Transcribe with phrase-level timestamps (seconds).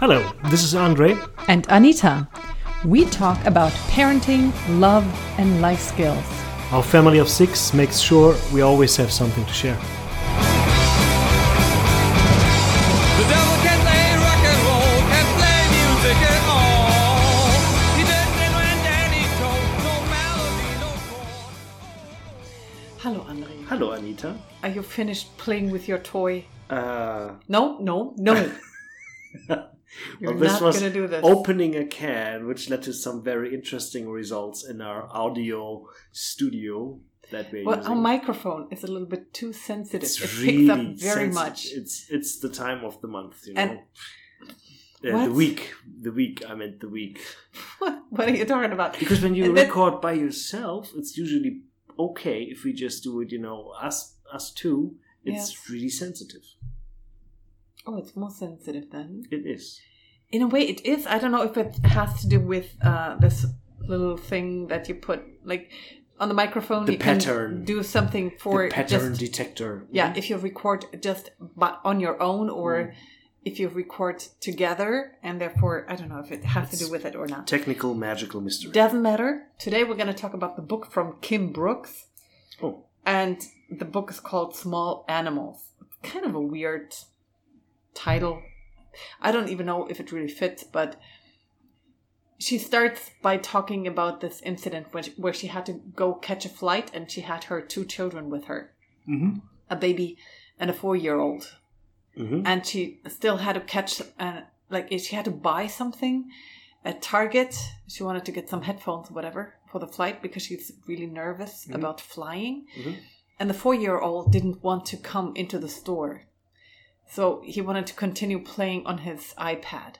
[0.00, 1.16] Hello, this is Andre.
[1.48, 2.28] And Anita.
[2.84, 5.04] We talk about parenting, love,
[5.38, 6.24] and life skills.
[6.70, 9.74] Our family of six makes sure we always have something to share.
[9.74, 9.80] The
[13.34, 17.50] devil can play rock and roll, can play music at all.
[17.98, 21.52] He doesn't when Danny told, no melody, no chord.
[22.98, 23.54] Hello, Andre.
[23.68, 24.30] Hello, Anita.
[24.62, 26.44] Are you finished playing with your toy?
[26.70, 28.34] Uh, No, no, no.
[30.20, 31.20] You're well, this not was this.
[31.22, 37.52] opening a can, which led to some very interesting results in our audio studio that
[37.52, 37.92] we're well, using.
[37.92, 40.02] our microphone is a little bit too sensitive.
[40.02, 41.34] it's it really picks up very sensitive.
[41.34, 41.66] much.
[41.72, 43.60] It's it's the time of the month, you know.
[43.62, 43.80] And-
[45.04, 45.74] Uh, the week,
[46.06, 46.42] the week.
[46.50, 47.20] I meant the week.
[47.78, 48.98] What, what are you talking about?
[48.98, 51.52] Because when you And then- record by yourself, it's usually
[52.06, 53.30] okay if we just do it.
[53.30, 53.58] You know,
[53.88, 54.96] us us two.
[55.24, 55.70] It's Yes.
[55.70, 56.42] really sensitive.
[57.88, 59.24] Oh, it's more sensitive then.
[59.30, 59.80] It is.
[60.30, 61.06] In a way, it is.
[61.06, 63.46] I don't know if it has to do with uh, this
[63.80, 65.70] little thing that you put, like,
[66.20, 66.84] on the microphone.
[66.84, 67.50] The you pattern.
[67.56, 69.86] can do something for the pattern just detector.
[69.90, 70.12] yeah.
[70.14, 72.94] If you record just but on your own, or Mm.
[73.44, 77.04] if you record together, and therefore, I don't know if it has to do with
[77.06, 77.46] it or not.
[77.46, 78.70] Technical magical mystery.
[78.72, 79.46] Doesn't matter.
[79.58, 81.92] Today we're going to talk about the book from Kim Brooks,
[82.62, 83.38] oh, and
[83.70, 85.58] the book is called Small Animals.
[86.02, 86.94] Kind of a weird
[87.98, 88.42] title.
[89.20, 91.00] I don't even know if it really fits, but
[92.38, 96.44] she starts by talking about this incident where she, where she had to go catch
[96.46, 98.72] a flight and she had her two children with her
[99.08, 99.42] Mhm.
[99.68, 100.16] a baby
[100.58, 101.56] and a four year old.
[102.16, 102.42] Mhm.
[102.46, 106.30] And she still had to catch, uh, like, she had to buy something
[106.84, 107.56] at Target.
[107.88, 111.68] She wanted to get some headphones or whatever for the flight because she's really nervous
[111.78, 112.66] about flying.
[112.76, 112.96] Mhm.
[113.38, 116.27] And the four year old didn't want to come into the store.
[117.08, 119.96] So he wanted to continue playing on his iPad.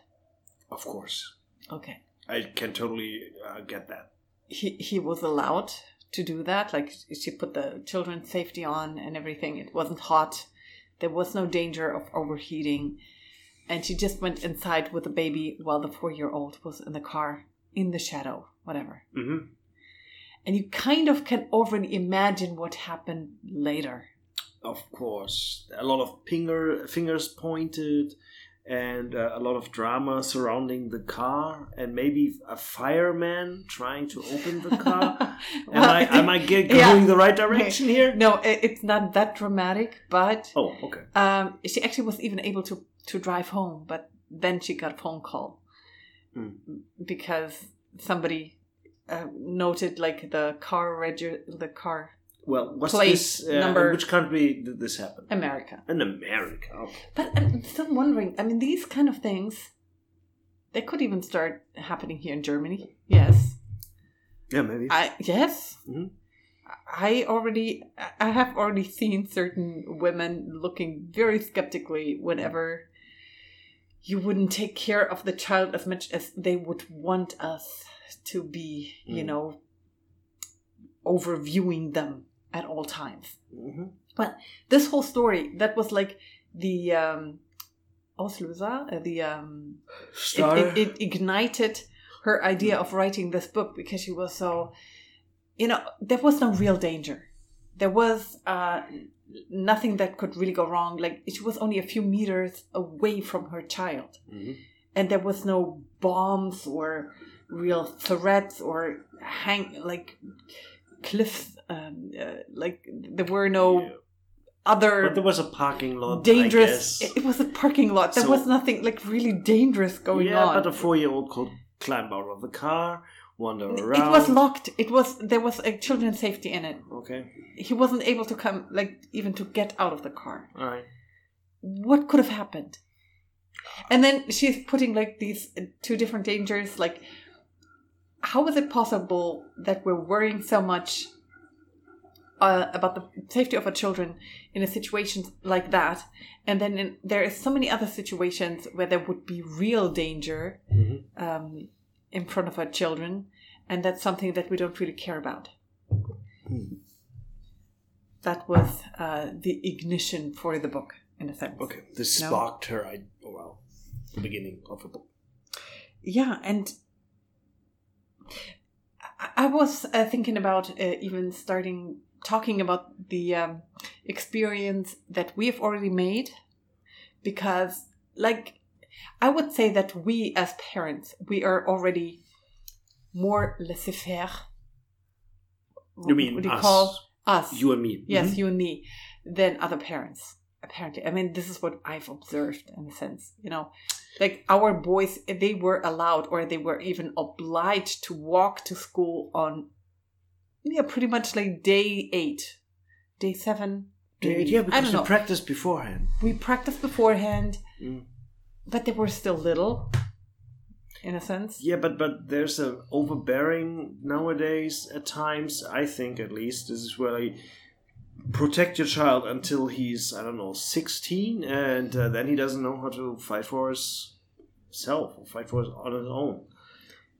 [0.71, 1.35] of course.
[1.73, 2.03] Okay.
[2.29, 4.13] I can totally uh, get that.
[4.49, 5.73] He, he was allowed
[6.13, 6.73] to do that.
[6.73, 9.57] Like she put the children's safety on and everything.
[9.57, 10.47] It wasn't hot.
[11.01, 12.99] There was no danger of overheating.
[13.69, 16.93] And she just went inside with the baby while the four year old was in
[16.93, 19.03] the car, in the shadow, whatever.
[19.15, 19.39] hmm
[20.47, 24.07] And you kind of can already imagine what happened later.
[24.63, 28.15] Of course, a lot of finger fingers pointed,
[28.67, 34.21] and uh, a lot of drama surrounding the car, and maybe a fireman trying to
[34.35, 35.17] open the car.
[35.67, 36.93] am Well, I am I get, yeah.
[36.93, 38.15] going the right direction here?
[38.15, 41.03] No, it's not that dramatic, but Oh, okay.
[41.15, 44.97] um, she actually was even able to, to drive home, but then she got a
[44.97, 45.61] phone call
[46.35, 46.49] Hmm.
[47.03, 47.67] because
[47.99, 48.59] somebody
[49.09, 52.18] uh, noted like the car regu- the car
[52.49, 53.47] Well, what's Plate this?
[53.47, 55.27] Uh, number- which country did this happen?
[55.31, 55.83] America.
[55.87, 56.73] In America.
[56.75, 56.97] Okay.
[57.15, 58.35] But I'm still wondering.
[58.39, 59.71] I mean, these kind of things
[60.73, 62.97] they could even start happening here in Germany.
[63.07, 63.57] Yes,
[64.51, 64.89] Yeah, maybe.
[64.91, 65.77] I yes.
[65.87, 66.11] Mhm.
[66.87, 67.85] I already
[68.19, 72.89] I have already seen certain women looking very skeptically whenever
[74.03, 77.85] you wouldn't take care of the child as much as they would want us
[78.33, 79.27] to be, you Mm.
[79.27, 79.61] know,
[81.05, 83.37] overviewing them at all times.
[83.55, 83.85] hmm
[84.17, 84.37] But
[84.69, 86.19] This whole story that was like
[86.55, 87.39] the um
[88.93, 89.79] uh, the um
[90.59, 91.83] it, it, it ignited
[92.25, 94.73] her idea of writing this book because she was so
[95.57, 97.19] you know there was no real danger.
[97.77, 98.83] There was uh
[99.51, 100.97] nothing that could really go wrong.
[100.99, 104.19] Like she was only a few meters away from her child.
[104.33, 104.57] Mhm.
[104.97, 107.15] and there was no bombs or
[107.49, 108.79] real threats or
[109.45, 110.19] hang like
[111.03, 112.25] cliffs um, uh,
[112.55, 112.79] like
[113.17, 113.89] there were no Yeah.
[114.67, 116.25] other But there was a parking lot.
[116.25, 120.27] dangerous it, it was a parking lot there So- was nothing like really dangerous going
[120.27, 123.03] yeah, on Yeah, but a four-year-old could climb out of the car,
[123.39, 124.03] wander around.
[124.03, 127.21] it was locked it was there was a children's safety in it Okay.
[127.57, 130.85] he wasn't able to come like even to get out of the car All right.
[131.61, 132.79] what could have happened
[133.91, 136.97] and then she's putting like these uh, two different dangers like
[138.33, 140.91] how is it possible that we're worrying so much
[142.41, 144.15] uh, about the safety of our children
[144.55, 146.05] in a situation like that
[146.47, 150.61] and then in, there is so many other situations where there would be real danger
[150.73, 151.03] Mhm.
[151.17, 151.69] um,
[152.13, 153.27] in front of our children
[153.69, 155.49] and that's something that we don't really care about
[156.47, 156.77] Hmm.
[158.23, 161.83] that was uh, the ignition for the book in a sense Okay.
[161.95, 162.29] This No.
[162.29, 162.87] sparked her.
[162.87, 163.59] I oh, well,
[164.15, 165.07] the beginning of a book.
[166.03, 166.73] Yeah, and
[169.21, 173.63] I- I was uh, thinking about uh, even starting talking about the um,
[174.05, 176.31] experience that we have already made
[177.23, 177.87] because,
[178.17, 178.55] like,
[179.21, 182.21] I would say that we as parents, we are already
[183.15, 184.31] more laissez-faire.
[186.07, 186.61] You mean what do you us?
[186.61, 187.53] call us?
[187.53, 188.05] You and me.
[188.07, 188.37] yes, Mhm.
[188.39, 188.85] you and me,
[189.25, 190.37] than other parents.
[190.63, 193.33] Apparently, I mean, this is what I've observed in a sense.
[193.43, 193.71] You know,
[194.21, 199.31] like our boys, they were allowed, or they were even obliged to walk to school
[199.35, 199.71] on,
[200.73, 202.59] yeah, pretty much like day eight,
[203.19, 203.91] day seven.
[204.21, 204.51] Yeah, maybe.
[204.51, 205.05] yeah, I because don't you know.
[205.05, 206.09] practice beforehand.
[206.23, 208.03] we practiced beforehand, Mm.
[208.67, 209.93] but they were still little,
[211.05, 211.63] in a sense.
[211.63, 215.63] Yeah, but but there's a overbearing nowadays at times.
[215.65, 217.35] I think at least this is where I
[218.33, 222.77] protect your child until he's I don't know sixteen, and uh, then he doesn't know
[222.77, 226.41] how to fight for himself or fight for his, on his own.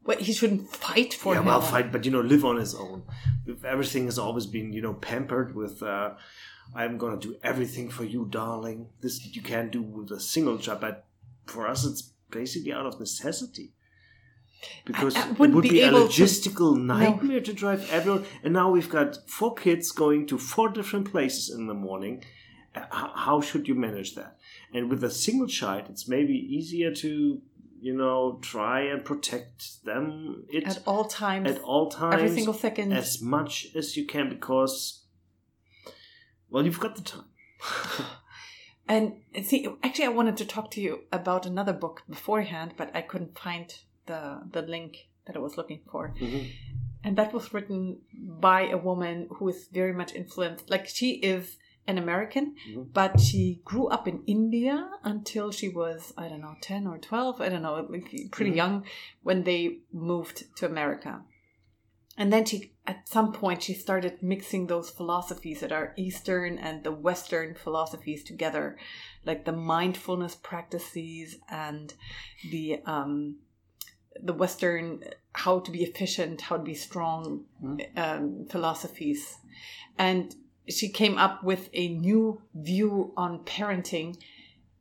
[0.09, 1.47] But he shouldn't fight for yeah, him.
[1.47, 2.99] well, fight, but you know, live on his own.
[3.47, 5.83] If everything has always been you know pampered with.
[5.83, 6.11] Uh,
[6.75, 8.81] I'm gonna do everything for you, darling.
[9.03, 10.97] This you can't do with a single job, but
[11.53, 12.03] for us, it's
[12.39, 13.67] basically out of necessity.
[14.85, 18.25] Because I it wouldn't be be, a able to- logistical nightmare to drive everyone.
[18.43, 22.25] And now we've got four kids going to four different places in the morning.
[22.75, 22.85] Uh,
[23.27, 24.33] How should you manage that?
[24.75, 27.41] And with a single child, it's maybe easier to,
[27.81, 30.45] you know, try and protect them.
[30.51, 32.93] It at all times, at all times, every single second.
[32.93, 35.03] as much as you can, because,
[36.51, 37.25] well, you've got the time.
[38.91, 43.03] And see, actually, I wanted to talk to you about another book beforehand, but I
[43.03, 43.71] couldn't find
[44.07, 46.15] the the link that I was looking for.
[46.19, 46.51] Mhm.
[47.05, 50.71] And that was written by a woman who is very much influenced.
[50.71, 52.93] Like she is an American, Mhm.
[52.93, 57.41] but she grew up in India until she was I don't know ten or twelve.
[57.41, 57.77] I don't know,
[58.37, 58.57] pretty Mhm.
[58.63, 58.85] young
[59.23, 59.63] when they
[59.93, 61.25] moved to America.
[62.21, 66.83] And then she, at some point, she started mixing those philosophies that are Eastern and
[66.83, 68.77] the Western philosophies together,
[69.25, 71.95] like the mindfulness practices and
[72.51, 73.39] the um,
[74.21, 77.45] the Western how to be efficient, how to be strong
[77.97, 79.37] um, philosophies,
[79.97, 80.35] and
[80.69, 84.17] she came up with a new view on parenting,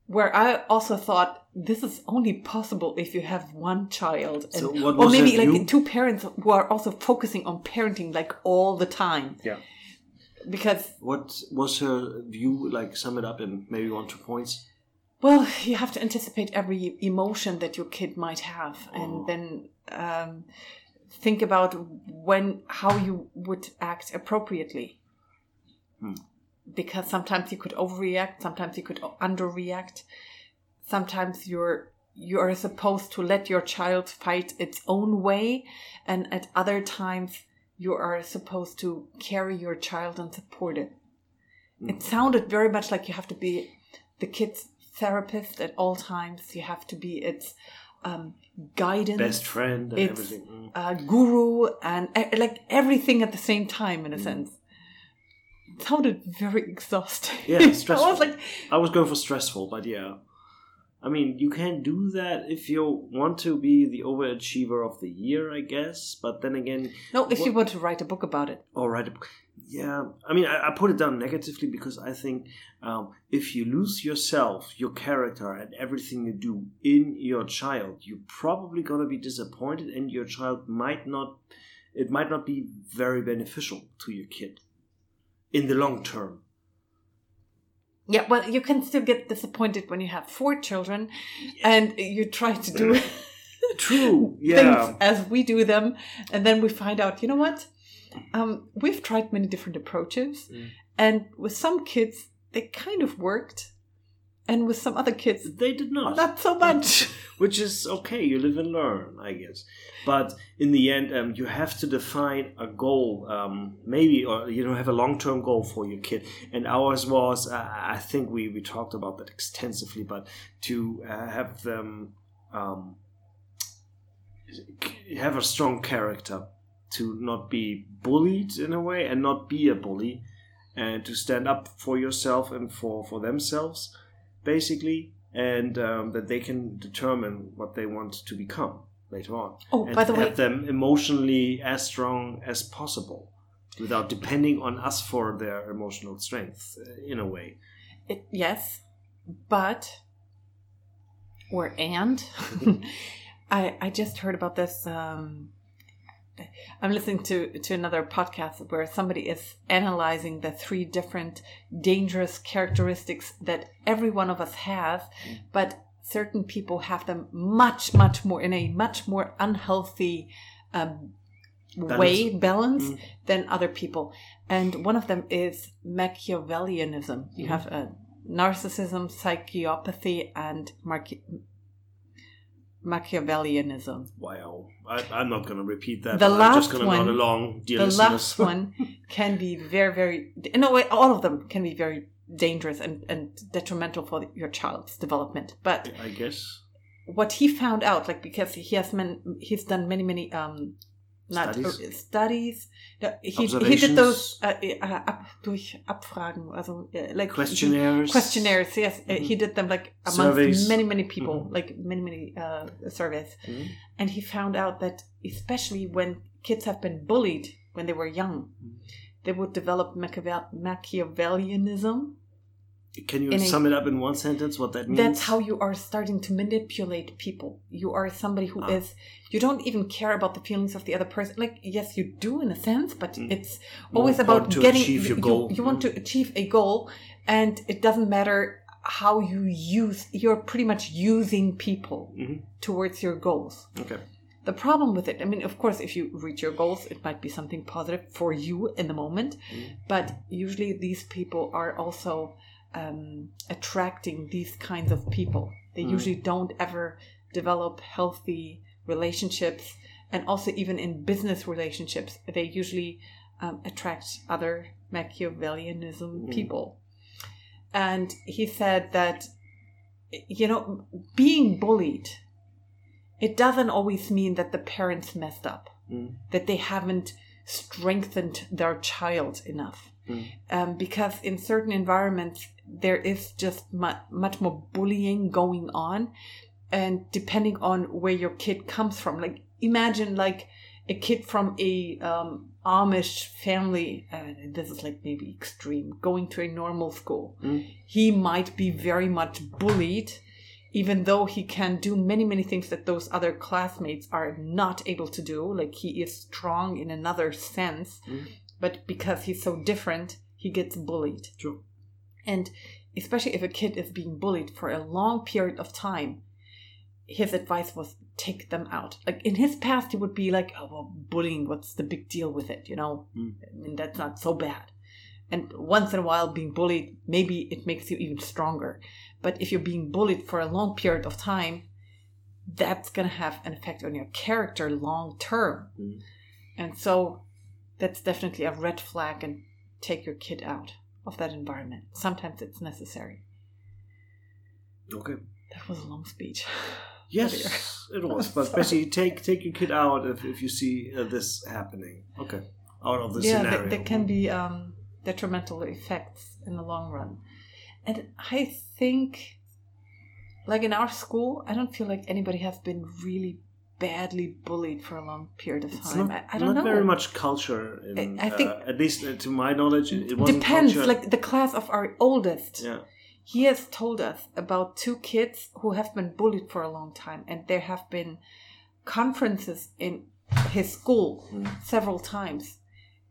[0.08, 4.68] where I also thought this is only possible if you have one child, and, So
[5.00, 5.66] or maybe like view?
[5.66, 9.58] two parents who are also focusing on parenting like all the time, Yeah.
[10.50, 12.70] because What was her view?
[12.72, 14.66] Like, sum it up in maybe one, two points.
[15.22, 19.02] Well, you have to anticipate every emotion that your kid might have, Oh.
[19.02, 20.44] and then um,
[21.10, 21.76] think about
[22.08, 24.97] when how you would act appropriately.
[26.00, 26.14] Hmm.
[26.74, 30.04] Because sometimes you could overreact, sometimes you could underreact,
[30.86, 31.90] sometimes you're
[32.20, 35.64] you are supposed to let your child fight its own way,
[36.08, 37.44] and at other times
[37.78, 40.92] you are supposed to carry your child and support it.
[41.80, 43.70] It sounded very much like you have to be
[44.20, 46.56] the kid's therapist at all times.
[46.56, 47.54] You have to be its
[48.04, 48.34] um,
[48.76, 50.48] guidance, Best friend and It's- everything.
[50.48, 50.72] Mm.
[50.74, 54.57] uh, guru, and uh, like everything at the same time, in a sense.
[55.80, 57.38] Sounded very exhausting.
[57.46, 58.10] Yeah, I stressful.
[58.10, 58.40] was like,
[58.72, 60.16] I was going for stressful, but yeah.
[61.02, 65.10] I mean, you can do that if you want to be the overachiever of the
[65.10, 66.16] year, I guess.
[66.16, 68.66] But then again, no, if you want to write a book about it.
[68.74, 69.30] or write a book,
[69.68, 70.06] yeah.
[70.28, 72.48] I mean, I, I put it down negatively because I think
[72.82, 78.26] um, if you lose yourself, your character, and everything you do in your child, you're
[78.28, 81.38] probably gonna be disappointed, and your child might not.
[81.94, 84.60] It might not be very beneficial to your kid
[85.58, 86.32] in the long term.
[88.10, 91.10] Yeah, well, you can still get disappointed when you have four children
[91.64, 93.00] and you try to do
[93.78, 94.38] True.
[94.42, 94.58] Yeah.
[94.86, 95.96] things as we do them,
[96.32, 97.68] and then we find out, you know what?
[98.34, 100.70] Um, we've tried many different approaches, Mm.
[100.98, 102.16] and with some kids,
[102.54, 103.74] they kind of worked,
[104.48, 106.16] and with some other kids, They did not.
[106.16, 107.10] not so much.
[107.38, 109.64] which is okay you live and learn i guess
[110.08, 114.66] but in the end um, you have to define a goal um, maybe or you
[114.66, 118.50] know have a long-term goal for your kid and ours was uh, i think we,
[118.50, 120.28] we talked about that extensively but
[120.62, 122.14] to uh, have them
[122.54, 122.96] um,
[125.18, 126.48] have a strong character
[126.90, 130.24] to not be bullied in a way and not be a bully
[130.76, 133.96] and to stand up for yourself and for, for themselves
[134.44, 138.80] basically and um, that they can determine what they want to become
[139.12, 143.32] later on Oh, and by the way, have them emotionally as strong as possible
[143.80, 147.58] without depending on us for their emotional strength uh, in a way
[148.08, 148.82] it, yes,
[149.50, 150.00] but
[151.52, 152.24] or and
[153.52, 154.86] I I just heard about this.
[154.88, 155.50] Um,
[156.82, 161.42] I'm listening to to another podcast where somebody is analyzing the three different
[161.82, 165.02] dangerous characteristics that every one of us has,
[165.52, 170.30] but certain people have them much, much more in a much more unhealthy
[170.74, 171.14] um,
[171.76, 173.00] way, balance, Mm.
[173.26, 174.14] than other people.
[174.50, 177.30] And one of them is Machiavellianism.
[177.36, 177.92] You have a
[178.30, 181.22] narcissism, psychopathy, and Marchi-
[182.88, 184.10] Machiavellianism.
[184.18, 184.68] Wow.
[184.88, 186.14] I, I'm not going to repeat that.
[186.14, 188.10] The but I'm just last going to nod along, dear the listeners.
[188.10, 188.74] last one
[189.10, 190.34] can be very, very.
[190.56, 194.98] No, wait, all of them can be very dangerous and, and detrimental for your child's
[194.98, 195.56] development.
[195.64, 196.62] But I guess.
[197.06, 200.76] what he found out, like because he has man, he's done many, many um,
[201.30, 201.82] not Studies?
[201.82, 202.68] uh, studies.
[203.02, 208.12] No, he he did those uh, uh, ab, durch Abfragen, also uh, like he- Questionnaires.
[208.12, 208.78] questionnaires.
[208.78, 210.68] Yes, uh, he did them like amongst Surveys.
[210.70, 211.54] many, many people, Mhm.
[211.54, 213.68] like many, many uh, surveys, Mhm.
[214.00, 218.50] and he found out that especially when kids have been bullied when they were young,
[218.64, 218.74] Mm.
[219.24, 222.16] they would develop Machiavellianism.
[223.08, 224.98] Can you in a- sum it up in one sentence what that means?
[224.98, 227.60] That's how you are starting to manipulate people.
[227.70, 228.94] You are somebody who is.
[228.96, 229.00] Ah.
[229.32, 231.36] You don't even care about the feelings of the other person.
[231.38, 233.32] Like yes, you do in a sense, but Mm.
[233.32, 233.60] it's
[233.92, 234.82] More always about important to getting.
[234.82, 235.52] achieve your you- goal.
[235.52, 236.90] You, want to achieve a goal,
[237.28, 238.40] and it doesn't matter
[239.02, 239.42] how you
[239.82, 240.08] use.
[240.14, 242.42] You're pretty much using people Mhm.
[242.62, 243.68] towards your goals.
[243.84, 243.98] Okay.
[244.46, 247.20] The problem with it, I mean, of course, if you reach your goals, it might
[247.22, 249.76] be something positive for you in the moment, Mm.
[249.90, 252.14] but usually these people are also
[252.78, 255.46] um, attracting these kinds of people.
[255.76, 255.92] They Mm.
[255.98, 256.86] usually don't ever
[257.34, 258.46] develop healthy
[258.94, 259.66] relationships,
[260.12, 263.00] and also even in business relationships, they usually
[263.40, 264.06] um, attract
[264.36, 264.54] other
[264.92, 266.32] Machiavellianism Mm.
[266.38, 266.66] people.
[267.74, 269.28] And he said that,
[270.40, 270.64] you know,
[271.16, 272.10] being bullied,
[273.20, 276.16] it doesn't always mean that the parents messed up, Mm.
[276.32, 277.14] that they haven't
[277.46, 279.92] strengthened their child enough.
[280.10, 280.26] Mm.
[280.50, 286.12] Um, because in certain environments, there is just mu- much more bullying going on.
[286.72, 290.48] And depending on where your kid comes from, like imagine like
[290.90, 296.42] a kid from a um, Amish family, uh, this is like maybe extreme, going to
[296.42, 297.66] a normal school, Mm.
[297.86, 300.12] he might be very much bullied,
[300.74, 305.08] even though he can do many, many things that those other classmates are not able
[305.08, 305.42] to do.
[305.54, 308.28] Like he is strong in another sense, Mm.
[308.60, 311.30] but because he's so different, he gets bullied.
[311.38, 311.64] True.
[312.28, 312.52] And
[312.96, 316.22] especially if a kid is being bullied for a long period of time,
[317.08, 318.98] his advice was take them out.
[319.06, 321.48] Like in his past, he would be like, "Oh, well, bullying.
[321.48, 322.68] What's the big deal with it?
[322.68, 323.36] You know, Mm.
[323.42, 324.72] I mean, that's not so bad."
[325.32, 328.82] And once in a while, being bullied, maybe it makes you even stronger.
[329.22, 331.70] But if you're being bullied for a long period of time,
[332.48, 335.70] that's going to have an effect on your character long term.
[335.80, 336.02] Mm.
[336.58, 337.24] And so
[337.78, 339.44] that's definitely a red flag and
[339.80, 340.74] take your kid out
[341.08, 341.86] of that environment.
[341.94, 343.24] Sometimes it's necessary.
[344.94, 345.16] Okay.
[345.54, 346.46] That was a long speech.
[347.10, 348.28] Yes, it was.
[348.28, 352.04] But basically, take take your kid out if, if you see uh, this happening.
[352.20, 352.42] Okay.
[352.86, 353.60] Out of the yeah, scenario.
[353.60, 354.74] there, there can be um,
[355.06, 357.20] detrimental effects in the long run.
[357.86, 359.40] And I think,
[360.48, 363.40] like in our school, I don't feel like anybody has been really
[363.80, 366.08] badly bullied for a long period of It's time.
[366.08, 366.72] not, I, I don't not know.
[366.74, 367.82] very much culture.
[367.96, 370.74] In, I- I think- uh, at least uh, to my knowledge, it, it wasn't Depends.
[370.74, 370.88] culture.
[370.88, 372.80] Like the class of our oldest, yeah.
[373.24, 377.24] he has told us about two kids who have been bullied for a long time,
[377.28, 378.18] and there have been
[378.86, 380.04] conferences in
[380.52, 381.48] his school Mm.
[381.64, 382.58] several times.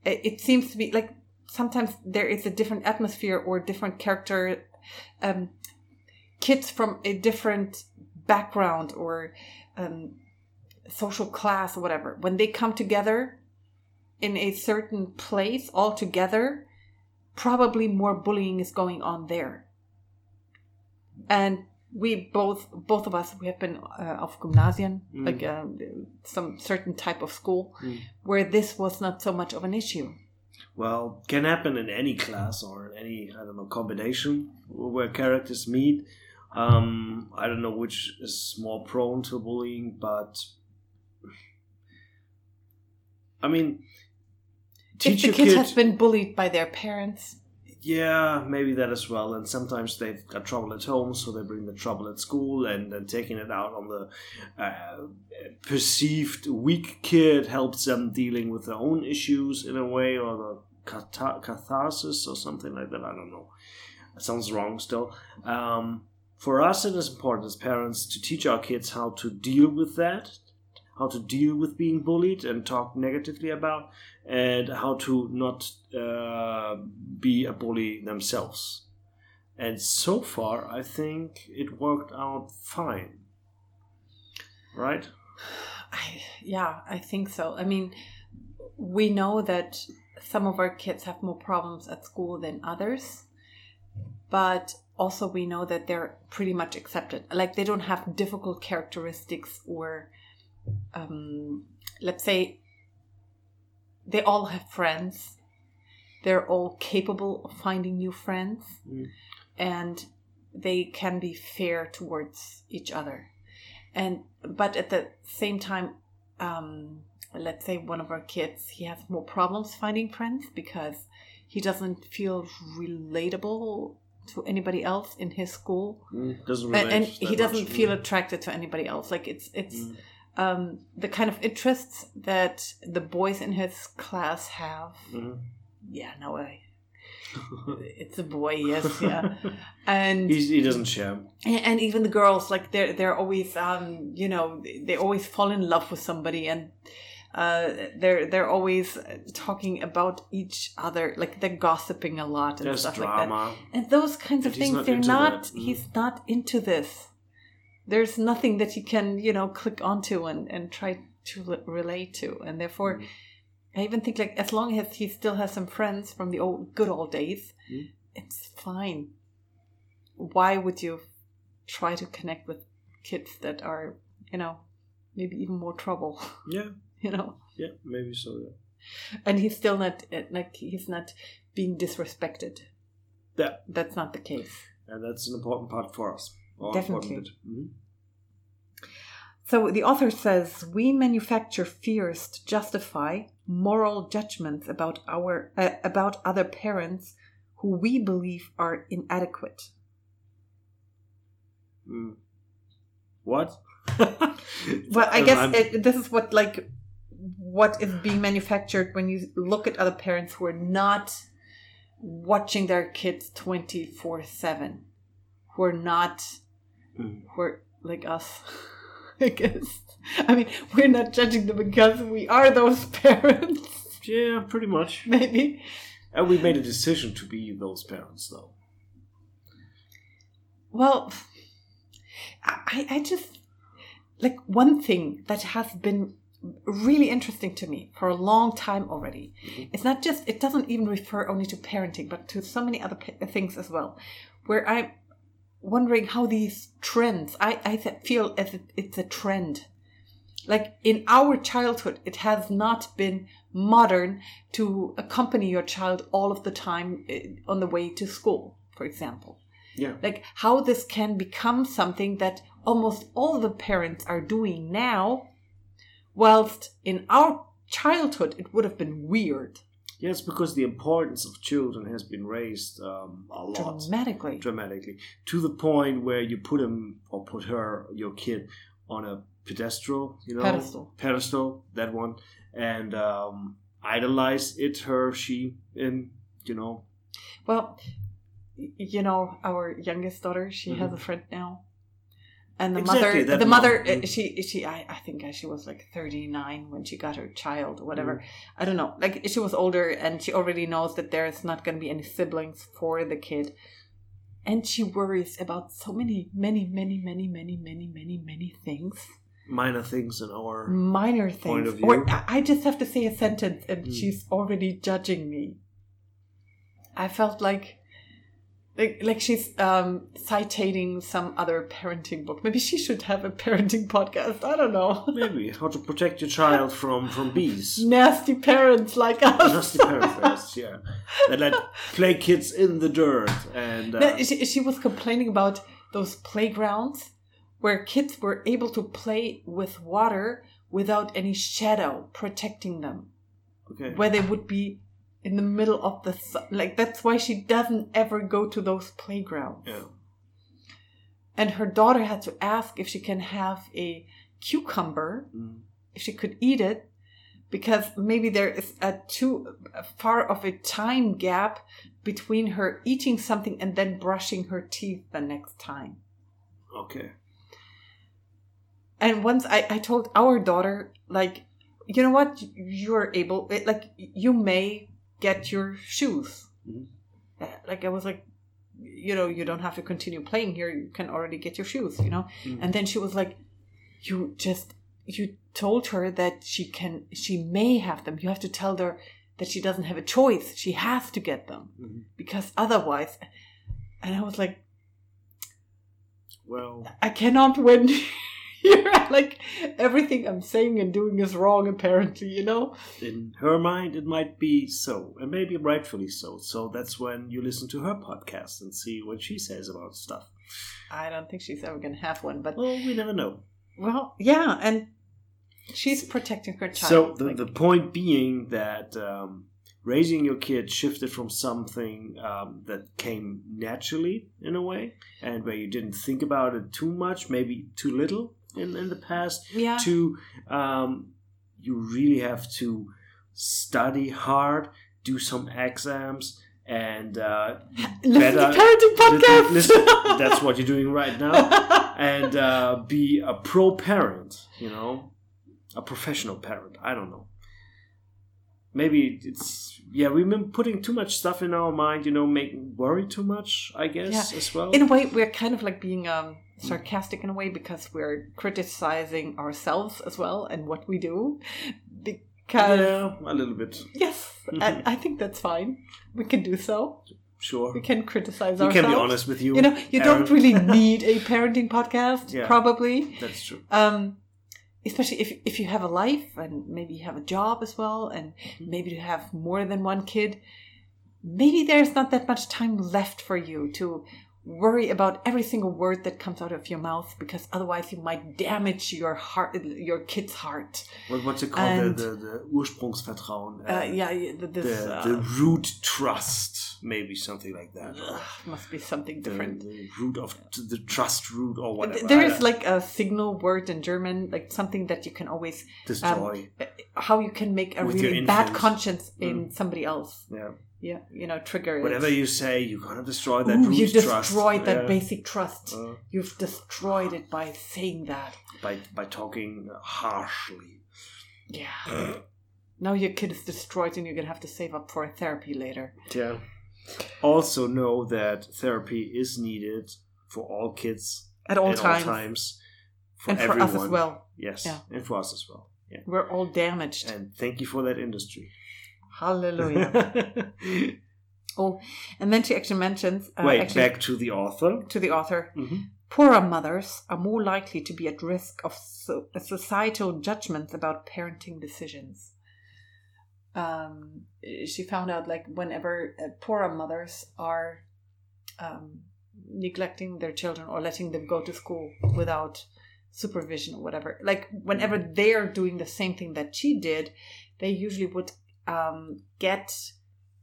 [0.04, 1.10] It, it seems to be like
[1.46, 4.64] sometimes there is a different atmosphere or different character.
[5.22, 5.50] Um,
[6.40, 7.84] kids from a different
[8.26, 9.32] background or
[9.76, 10.16] um,
[10.88, 13.38] social class or whatever, when they come together
[14.20, 16.66] in a certain place all together,
[17.34, 19.66] probably more bullying is going on there.
[21.28, 21.64] And
[21.94, 25.26] we both, both of us, we have been uh, of Gymnasien, Mm.
[25.26, 25.78] like um,
[26.24, 28.00] some certain type of school, Mm.
[28.22, 30.12] where this was not so much of an issue.
[30.74, 35.66] Well, can happen in any class or in any I don't know combination where characters
[35.68, 36.06] meet.
[36.52, 40.42] Um, I don't know which is more prone to bullying, but
[43.42, 43.84] I mean,
[44.94, 45.56] if the kid kid.
[45.56, 47.36] has been bullied by their parents,
[47.82, 49.34] Yeah, maybe that as well.
[49.34, 52.92] And sometimes they've got trouble at home, so they bring the trouble at school, and
[52.92, 54.08] then taking it out on the
[54.62, 55.06] uh,
[55.62, 60.58] perceived weak kid helps them dealing with their own issues in a way, or the
[60.90, 63.04] catha- catharsis or something like that.
[63.04, 63.48] I don't know.
[64.14, 65.14] That sounds wrong still.
[65.44, 69.68] Um, for us, it is important as parents to teach our kids how to deal
[69.68, 70.38] with that,
[70.98, 73.90] how to deal with being bullied and talk negatively about,
[74.24, 76.76] and how to not uh,
[77.20, 78.82] be a bully themselves.
[79.58, 83.20] And so far, I think it worked out fine.
[84.74, 85.08] Right?
[85.92, 87.54] I, yeah, I think so.
[87.56, 87.94] I mean,
[88.76, 89.86] we know that
[90.22, 93.24] some of our kids have more problems at school than others,
[94.28, 97.24] but also we know that they're pretty much accepted.
[97.32, 100.10] Like they don't have difficult characteristics or,
[100.94, 101.64] um,
[102.00, 102.58] let's say,
[104.06, 105.36] they all have friends.
[106.24, 109.08] They're all capable of finding new friends, Mm.
[109.58, 110.06] and
[110.54, 113.30] they can be fair towards each other.
[113.94, 115.94] And but at the same time,
[116.40, 117.02] um,
[117.34, 121.06] let's say one of our kids he has more problems finding friends because
[121.46, 122.46] he doesn't feel
[122.78, 123.94] relatable
[124.28, 127.72] to anybody else in his school Mm, doesn't and, and he doesn't much.
[127.72, 129.96] feel attracted to anybody else like it's it's Mm.
[130.36, 135.38] Um, the kind of interests that the boys in his class have Mhm.
[135.90, 136.60] yeah no I,
[138.02, 139.34] it's a boy yes yeah
[139.86, 141.18] and He's, he doesn't share.
[141.44, 145.62] and even the girls like they're they're always um you know they always fall in
[145.68, 146.70] love with somebody and
[147.34, 147.68] uh
[148.00, 148.98] they're they're always
[149.34, 153.90] talking about each other like they're gossiping a lot and There's stuff like that and
[153.90, 155.42] those kinds of And things they're not.
[155.44, 155.58] Mm.
[155.66, 157.08] he's not into this
[157.86, 162.40] there's nothing that he can you know click onto and and try to relate to
[162.44, 163.06] and therefore Mm.
[163.76, 166.74] i even think like as long as he still has some friends from the old
[166.74, 167.90] good old days Mm.
[168.14, 169.08] it's fine
[170.16, 171.00] why would you
[171.66, 172.64] try to connect with
[173.02, 173.94] kids that are
[174.32, 174.56] you know
[175.14, 178.30] maybe even more trouble Yeah, you know yeah, maybe so.
[178.44, 179.18] Yeah.
[179.26, 181.12] and he's still not uh, like he's not
[181.54, 182.60] being disrespected
[183.36, 183.56] Yeah.
[183.68, 184.54] that's not the case
[184.88, 186.34] And that's an important part for us.
[186.58, 187.32] Or Definitely.
[187.46, 187.68] Mhm.
[189.44, 196.16] So the author says we manufacture fears to justify moral judgments about our uh, about
[196.24, 197.14] other parents
[197.58, 199.70] who we believe are inadequate.
[201.88, 202.16] Mm.
[203.24, 203.56] What?
[204.90, 206.68] Well, I guess it, this is what like
[207.38, 211.14] what is being manufactured when you look at other parents who are not
[212.00, 214.80] watching their kids 24/7
[215.54, 216.22] who are not
[216.98, 217.22] Mm.
[217.34, 218.40] who are like us
[219.20, 219.80] I guess
[220.28, 223.68] I mean we're not judging them because we are those parents
[224.08, 225.04] yeah, pretty much.
[225.06, 225.60] maybe
[226.12, 228.50] And we made a decision to be those parents, though.
[230.70, 231.12] Well,
[232.44, 233.38] I, I just
[234.20, 236.14] like one thing that has been
[236.64, 239.32] really interesting to me for a long time already.
[239.44, 239.70] Mhm.
[239.72, 242.94] It's not just, it doesn't even refer only to parenting, but to so many other
[242.94, 243.98] p- things as well,
[244.46, 244.92] where I'm
[245.66, 249.66] wondering how these trends, I, I feel as it, it's a trend.
[250.46, 254.20] Like in our childhood, it has not been modern
[254.52, 258.84] to accompany your child all of the time eh, on the way to school, for
[258.84, 259.38] example
[259.76, 259.94] Yeah.
[260.02, 265.28] like how this can become something that almost all the parents are doing now
[266.14, 269.60] whilst in our childhood it would have been weird
[269.98, 273.80] Yes, because the importance of children has been raised um, a lot.
[273.80, 278.48] dramatically dramatically to the point where you put him or put her your kid
[278.88, 280.92] on a pedestal you know Pedestal.
[280.96, 282.16] pedestal that one
[282.52, 286.10] and um idolize it her she and
[286.44, 286.82] you know
[287.46, 287.78] well
[288.56, 290.94] you know our youngest daughter she has Mhm.
[290.94, 291.60] a friend now
[292.58, 294.08] and the Exactly, mother the mother Mm.
[294.12, 297.84] she she I, I think she was like 39 when she got her child or
[297.84, 298.62] whatever Mm-hmm.
[298.62, 301.76] i don't know like she was older and she already knows that there's not going
[301.76, 303.52] to be any siblings for the kid
[304.46, 309.06] and she worries about so many many many many many many many many things
[309.48, 311.86] minor things in our minor Point things of view.
[311.88, 313.92] or I- i just have to say a sentence and Mm.
[313.98, 315.42] she's already judging me
[316.96, 317.78] i felt like
[318.78, 322.44] like, like she's um citating some other parenting book.
[322.44, 324.44] Maybe she should have a parenting podcast.
[324.44, 325.04] I don't know.
[325.14, 325.50] Maybe.
[325.50, 327.78] How to protect your child from from bees.
[327.84, 329.38] Nasty parents like us.
[329.54, 330.78] Nasty parents yeah.
[331.28, 331.54] That let
[331.92, 335.60] play kids in the dirt and uh, No, she, she was complaining about
[335.92, 337.10] those playgrounds
[337.60, 343.08] where kids were able to play with water without any shadow protecting them,
[343.70, 343.94] okay.
[343.94, 344.80] Where they would be
[345.26, 346.44] in the middle of the sun.
[346.60, 349.66] Like, that's why she doesn't ever go to those playgrounds.
[349.72, 349.86] yeah
[351.40, 354.06] And her daughter had to ask if she can have a
[354.46, 355.60] cucumber, Mm.
[355.96, 356.78] if she could eat it,
[357.50, 359.32] because maybe there is a too
[360.02, 361.54] far of a time gap
[362.04, 365.92] between her eating something and then brushing her teeth the next time.
[366.82, 367.08] okay
[369.00, 370.76] And once I, I told our daughter,
[371.08, 371.34] like,
[371.94, 374.88] you know what, you're able, like, you may
[375.20, 376.46] get your shoes.
[376.68, 376.86] Mhm.
[377.40, 378.24] Uh, Like, I was like,
[378.78, 380.68] you know, you don't have to continue playing here.
[380.70, 382.26] You can already get your shoes, you know.
[382.44, 382.58] Mm.
[382.62, 383.36] And then she was like,
[384.02, 384.74] "You just
[385.06, 388.18] you told her that she can, she may have them.
[388.20, 388.98] You have to tell her
[389.38, 390.56] that she doesn't have a choice.
[390.56, 392.02] She has to get them Mhm.
[392.16, 393.18] because otherwise."
[394.02, 394.58] And I was like,
[396.46, 397.88] Well, I cannot win.
[398.62, 399.38] Here, like
[399.78, 401.68] everything I'm saying and doing is wrong.
[401.68, 402.74] Apparently, you know.
[403.00, 406.38] in her mind, it might be so, and maybe rightfully so.
[406.38, 410.28] So that's when you listen to her podcast and see what she says about stuff.
[410.90, 413.40] I don't think she's ever gonna have one, but Well, we never know.
[413.78, 414.86] well, yeah, and
[415.74, 416.88] she's protecting her child.
[416.88, 419.46] So the, like- the point being that um,
[419.82, 425.56] raising your kid shifted from something um, that came naturally in a way, and where
[425.56, 429.78] you didn't think about it too much, maybe too little in, in the past, yeah,
[429.84, 430.16] to
[430.48, 431.08] um,
[431.60, 432.88] you really have to
[433.32, 434.68] study hard,
[435.04, 437.56] do some exams, and uh,
[438.04, 439.50] listen better- to parenting podcast.
[439.50, 439.84] listen,
[440.18, 441.34] that's what you're doing right now
[441.98, 445.12] and uh, be a pro parent, you know,
[445.74, 446.76] a professional parent.
[446.82, 447.26] I don't know.
[448.74, 450.08] Maybe it's yeah.
[450.08, 453.72] We've been putting too much stuff in our mind, you know, making worry too much.
[453.74, 454.36] I guess Yeah.
[454.38, 454.70] as well.
[454.72, 458.28] in a way, we're kind of like being um, sarcastic in a way because we're
[458.36, 461.40] criticizing ourselves as well and what we do.
[462.02, 463.82] Because yeah, a little bit.
[463.94, 465.78] yes, I, I think that's fine.
[466.14, 467.02] We can do so.
[467.38, 468.74] Sure, We can criticize we ourselves.
[468.74, 469.56] can be honest with you.
[469.56, 472.46] You know, you don't really need a parenting podcast, Yeah.
[472.46, 473.16] probably.
[473.20, 473.60] That's true.
[473.70, 474.16] um
[474.86, 478.06] especially if if you have a life and maybe you have a job as well
[478.16, 478.70] and Mm-hmm.
[478.70, 480.38] maybe you have more than one kid
[481.24, 484.04] maybe there's not that much time left for you to
[484.46, 488.38] worry about every single word that comes out of your mouth because otherwise you might
[488.38, 491.68] damage your heart your kid's heart What, what's it called?
[491.68, 493.68] And- the, the, the Ursprungsvertrauen.
[493.68, 497.96] uh, yeah The, this uh, the root trust, maybe something like that.
[498.46, 500.38] must be something different the root of
[500.72, 502.06] the trust root or whatever.
[502.06, 506.48] there is like a signal word in german like something that you can always destroy.
[506.94, 511.26] how you can make a With really bad conscience in somebody else yeah, yeah you
[511.26, 511.82] know trigger it.
[511.82, 514.30] whatever you say, you're gonna destroy that Ooh, you trust.
[514.30, 514.88] destroyed that Yeah.
[514.88, 515.74] basic trust.
[515.74, 518.36] Uh, You've destroyed it by saying that.
[518.62, 520.82] by by talking harshly.
[521.48, 522.14] Yeah.
[522.80, 525.12] now your kid is destroyed and you're going to have to save up for a
[525.16, 525.94] therapy later.
[526.14, 526.38] Yeah.
[527.22, 529.90] Also know that therapy is needed
[530.28, 532.06] for all kids At all at times.
[532.06, 532.60] all times.
[533.16, 534.26] For and for us as well.
[534.36, 534.78] Yes, Yeah.
[534.90, 535.70] and for us as well.
[535.90, 536.00] Yeah.
[536.06, 537.10] We're all damaged.
[537.10, 538.50] And thank you for that industry.
[539.18, 540.52] Hallelujah.
[541.58, 541.80] oh,
[542.20, 544.82] and then she actually mentions uh, Wait, actually, back to the author.
[544.88, 545.84] to the author Mhm.
[546.10, 551.60] poorer mothers are more likely to be at risk of so- societal judgments about parenting
[551.60, 552.32] decisions.
[553.54, 554.26] Um,
[554.66, 557.84] she found out like whenever uh, poorer mothers are
[558.58, 559.00] um,
[559.48, 562.64] neglecting their children or letting them go to school without
[563.12, 567.12] supervision or whatever, like whenever they're doing the same thing that she did,
[567.60, 568.30] they usually would
[568.66, 569.72] um, get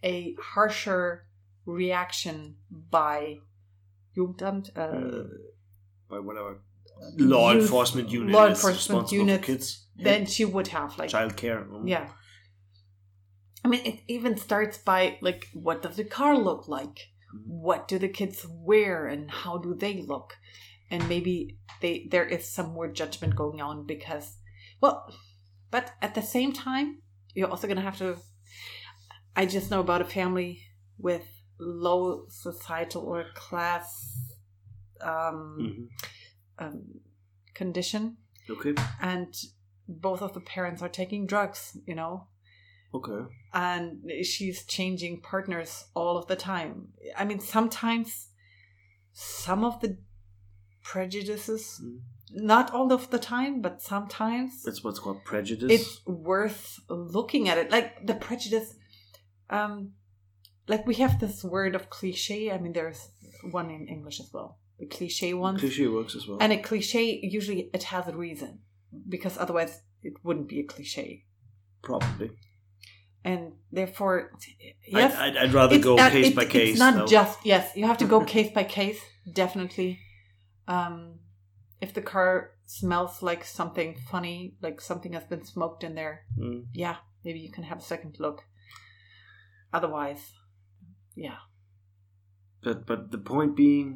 [0.03, 1.25] a harsher
[1.65, 3.37] reaction by
[4.15, 5.23] Jugendamt, uh,
[6.09, 6.61] By whatever
[7.17, 9.87] law Youth- enforcement unit law enforcement unit, kids.
[9.95, 11.63] then she would have like child care.
[11.65, 11.87] mm.
[11.87, 12.09] yeah.
[13.65, 16.99] I mean, it even starts by like, what does the car look like?
[17.45, 20.37] What do the kids wear, and how do they look?
[20.91, 24.37] And maybe they there is some more judgment going on because,
[24.81, 25.11] well,
[25.71, 27.01] but at the same time,
[27.33, 28.17] you're also gonna have to.
[29.35, 30.61] I just know about a family
[30.97, 31.25] with
[31.59, 34.17] low societal or class
[35.01, 35.87] um, Mhm.
[36.65, 37.01] um,
[37.53, 38.17] condition,
[38.49, 38.73] Okay.
[39.01, 39.33] and
[39.87, 41.77] both of the parents are taking drugs.
[41.85, 42.27] You know,
[42.93, 43.25] Okay.
[43.53, 46.93] and she's changing partners all of the time.
[47.17, 48.29] I mean, sometimes
[49.13, 49.97] some of the
[50.81, 52.01] prejudices, Mm.
[52.33, 55.71] Not all of the time, but sometimes It's what's called prejudice.
[55.71, 57.71] it's worth looking at it.
[57.71, 58.75] Like the prejudice,
[59.49, 59.91] um,
[60.67, 62.51] like we have this word of cliche.
[62.51, 63.09] I mean, there's
[63.51, 65.57] one in English as well, the cliche one.
[65.59, 66.37] Cliche works as well.
[66.41, 68.59] And a cliche usually it has a reason
[69.07, 71.25] because otherwise it wouldn't be a cliche.
[71.81, 72.31] Probably.
[73.25, 74.31] And therefore,
[74.85, 76.71] yes, I'd, I'd, rather go not- case by case.
[76.71, 77.05] It's not though.
[77.05, 77.71] just yes.
[77.75, 78.99] You have to go case by case.
[79.31, 79.99] Definitely.
[80.67, 81.19] Um,
[81.83, 82.31] if the car
[82.65, 86.65] smells like something funny, like something has been smoked in there, Mm.
[86.83, 88.39] yeah, maybe you can have a second look.
[89.73, 90.31] Otherwise,
[91.15, 91.37] yeah.
[92.63, 93.87] But but the point being,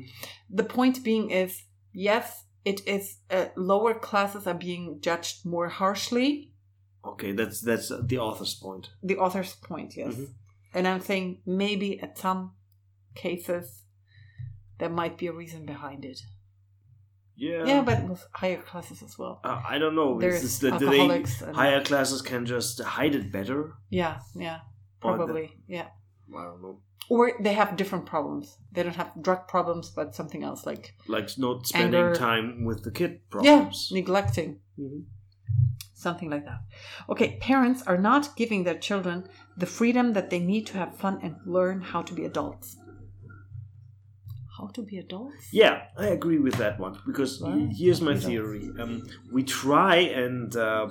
[0.49, 6.51] The point being is yes, it is uh, lower classes are being judged more harshly.
[7.03, 8.89] okay, that's that's the author's point.
[9.03, 10.15] The author's point, yes.
[10.15, 10.33] Mhm.
[10.73, 12.51] And I'm saying maybe at some
[13.15, 13.83] cases
[14.79, 16.19] there might be a reason behind it.
[17.39, 17.65] Yeah.
[17.65, 19.39] Yeah, but with higher classes as well.
[19.43, 20.19] Uh, I don't know.
[20.19, 21.07] There's Is the, do they,
[21.53, 23.73] higher classes can just hide it better?
[23.91, 24.61] Yeah, yeah,
[25.03, 25.55] Or the- probably.
[25.67, 25.87] Yeah.
[26.35, 26.79] I don't know.
[27.09, 28.57] Or they have different problems.
[28.73, 32.15] They don't have drug problems, but something else like Like not spending Anger.
[32.15, 33.89] time with the kid problems.
[33.91, 35.03] yeah, neglecting, Mhm.
[35.93, 36.61] something like that.
[37.07, 41.19] Okay, parents are not giving their children the freedom that they need to have fun
[41.21, 42.77] and learn how to be adults.
[44.57, 45.53] How to be adults?
[45.53, 47.69] Yeah, I agree with that one because Wow.
[47.71, 48.69] here's my theory.
[48.79, 50.87] Um, we try and uh,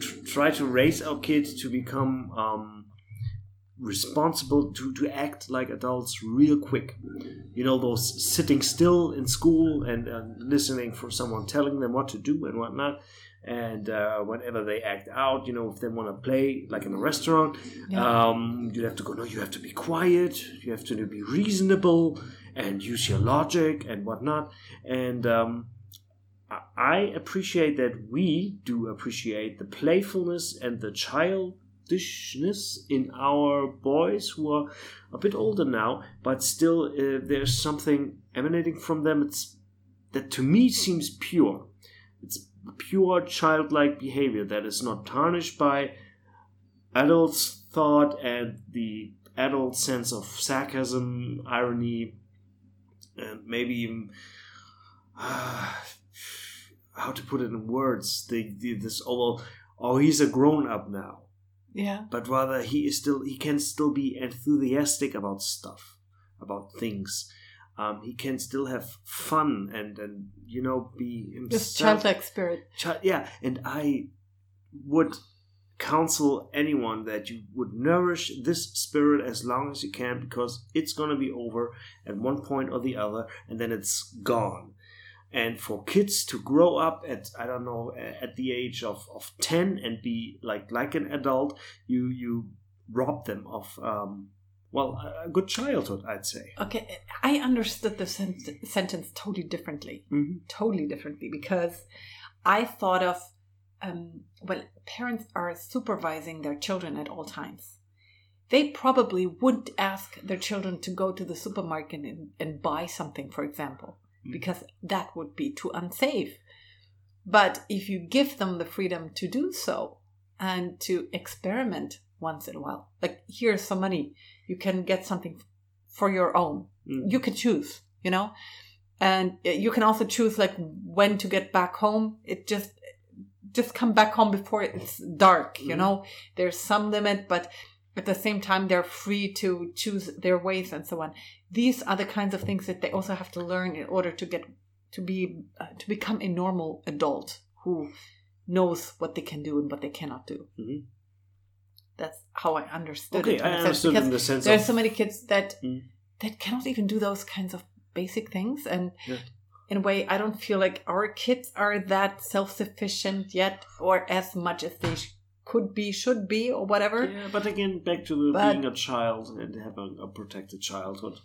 [0.00, 2.86] tr- try to raise our kids to become um,
[3.78, 6.96] responsible to, to act like adults real quick.
[7.54, 12.08] You know, those sitting still in school and uh, listening for someone telling them what
[12.08, 13.00] to do and whatnot.
[13.46, 16.94] And uh, whenever they act out, you know, if they want to play, like in
[16.94, 17.58] a restaurant,
[17.90, 18.02] Yeah.
[18.28, 21.22] um, you have to go, no, you have to be quiet, you have to be
[21.22, 22.18] reasonable
[22.56, 24.52] and use your logic and whatnot.
[24.84, 25.66] And um,
[26.76, 34.52] I- appreciate that we do appreciate the playfulness and the childishness in our boys who
[34.52, 34.70] are
[35.12, 39.22] a bit older now, but still uh, there's something emanating from them.
[39.22, 39.56] It's
[40.12, 41.66] that to me seems pure.
[42.22, 42.46] It's
[42.78, 45.92] pure childlike behavior that is not tarnished by
[46.94, 52.14] adults' thought and the adult sense of sarcasm, irony,
[53.16, 54.10] and maybe even
[55.16, 58.26] how to put it in words.
[58.26, 59.44] The, the this oh well,
[59.78, 61.22] oh he's a grown up now,
[61.72, 62.04] Yeah.
[62.10, 65.98] but rather he is still he can still be enthusiastic about stuff,
[66.40, 67.30] about things.
[67.76, 71.50] Um, he can still have fun and and you know be himself.
[71.50, 72.68] This childlike spirit.
[72.80, 74.08] Chi- yeah, and I
[74.86, 75.16] would
[75.78, 80.92] counsel anyone that you would nourish this spirit as long as you can because it's
[80.92, 81.72] going to be over
[82.06, 84.72] at one point or the other and then it's gone
[85.32, 89.32] and for kids to grow up at i don't know at the age of, of
[89.40, 91.58] 10 and be like like an adult
[91.88, 92.48] you you
[92.92, 94.28] rob them of um
[94.70, 94.90] well
[95.24, 100.04] a- good childhood i'd say Okay, I understood the sen- sentence totally differently.
[100.12, 100.40] Mhm.
[100.48, 101.82] Totally differently because
[102.44, 103.16] I thought of,
[103.84, 107.78] um, well, parents are supervising their children at all times.
[108.50, 113.30] They probably wouldn't ask their children to go to the supermarket and, and buy something,
[113.30, 114.32] for example, Mm.
[114.32, 116.38] because that would be too unsafe.
[117.26, 119.98] But if you give them the freedom to do so
[120.38, 124.14] and to experiment once in a while, like here's some money,
[124.46, 125.40] you can get something
[125.88, 127.10] for your own Mm.
[127.10, 128.32] you can choose you know
[129.00, 130.52] and uh, you can also choose like
[130.84, 132.72] when to get back home it just
[133.58, 135.78] just come back home before it's dark you Mhm.
[135.82, 135.94] know
[136.36, 137.44] there's some limit but
[137.96, 139.48] at the same time they're free to
[139.82, 141.10] choose their ways and so on
[141.58, 144.26] these are the kinds of things that they also have to learn in order to
[144.34, 144.42] get
[144.96, 145.18] to be
[145.60, 147.28] uh, to become a normal adult
[147.62, 147.76] who
[148.56, 150.80] knows what they can do and what they cannot do Mhm.
[151.96, 154.90] that's how i understood okay it i understood in the sense there's of so many
[155.00, 155.82] kids that Mm.
[156.22, 157.62] that cannot even do those kinds of
[157.94, 159.18] basic things and Yeah.
[159.70, 164.34] In a way i don't feel like our kids are that self-sufficient yet or as
[164.34, 165.12] much as they sh-
[165.44, 168.74] could be should be or whatever Yeah, but again, back to the But- being a
[168.74, 171.18] child and having a protected childhood,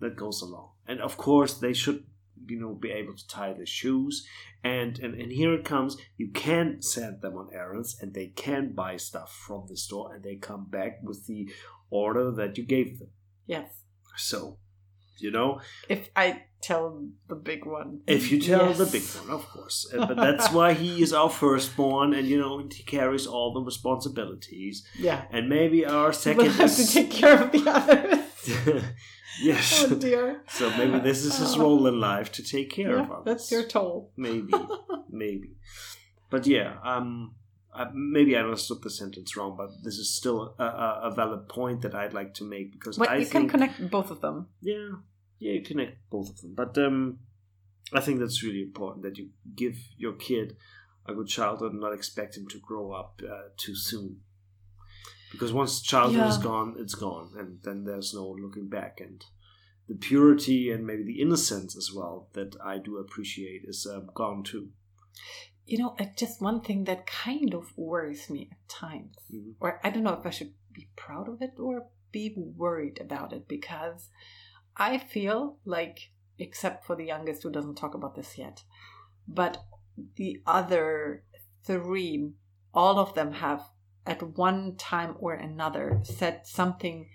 [0.00, 0.68] that goes along.
[0.86, 2.04] And of course, they should,
[2.46, 4.24] you know, be able to tie their shoes.
[4.62, 5.96] And and, and here it comes.
[6.16, 10.22] You can send them on errands, and they can buy stuff from the store, and
[10.22, 11.40] they come back with the
[11.90, 13.10] order that you gave them.
[13.46, 13.68] yes
[14.16, 14.58] So,
[15.20, 16.84] you know, if i tell
[17.28, 18.78] the big one if you tell Yes.
[18.78, 19.78] the big one, of course.
[20.08, 24.76] But that's why he is our firstborn, and you know, he carries all the responsibilities.
[24.98, 28.18] yeah And maybe our we'll second have to take care of the others
[29.42, 29.84] yes.
[29.86, 33.10] oh dear So maybe this is his role in life to take care yeah, of
[33.10, 33.24] others.
[33.26, 34.52] that's your toll maybe,
[35.24, 35.50] maybe.
[36.30, 37.34] But yeah, um,
[37.74, 41.48] I, maybe I understood the sentence wrong, but this is still a, a, a valid
[41.48, 44.20] point that I'd like to make because but I you think can connect both of
[44.20, 44.90] them yeah,
[45.40, 46.54] yeah, you connect both of them.
[46.54, 47.18] But um,
[47.92, 50.56] I think that's really important that you give your kid
[51.06, 54.20] a good childhood and not expect him to grow up uh, too soon.
[55.32, 59.00] Because once childhood is gone, it's gone, and then there's no looking back.
[59.00, 59.24] And
[59.88, 64.42] the purity and maybe the innocence as well that I do appreciate is um, gone
[64.44, 64.70] too.
[65.66, 69.54] you know uh, just one thing that kind of worries me at times Mhm.
[69.60, 71.74] or i don't know if i should be proud of it or
[72.18, 72.24] be
[72.64, 74.08] worried about it because
[74.80, 75.98] i feel like
[76.38, 78.62] except for the youngest who doesn't talk about this yet
[79.28, 79.58] but
[80.16, 81.22] the other
[81.64, 82.32] three
[82.72, 83.60] all of them have
[84.06, 87.08] at one time or another said something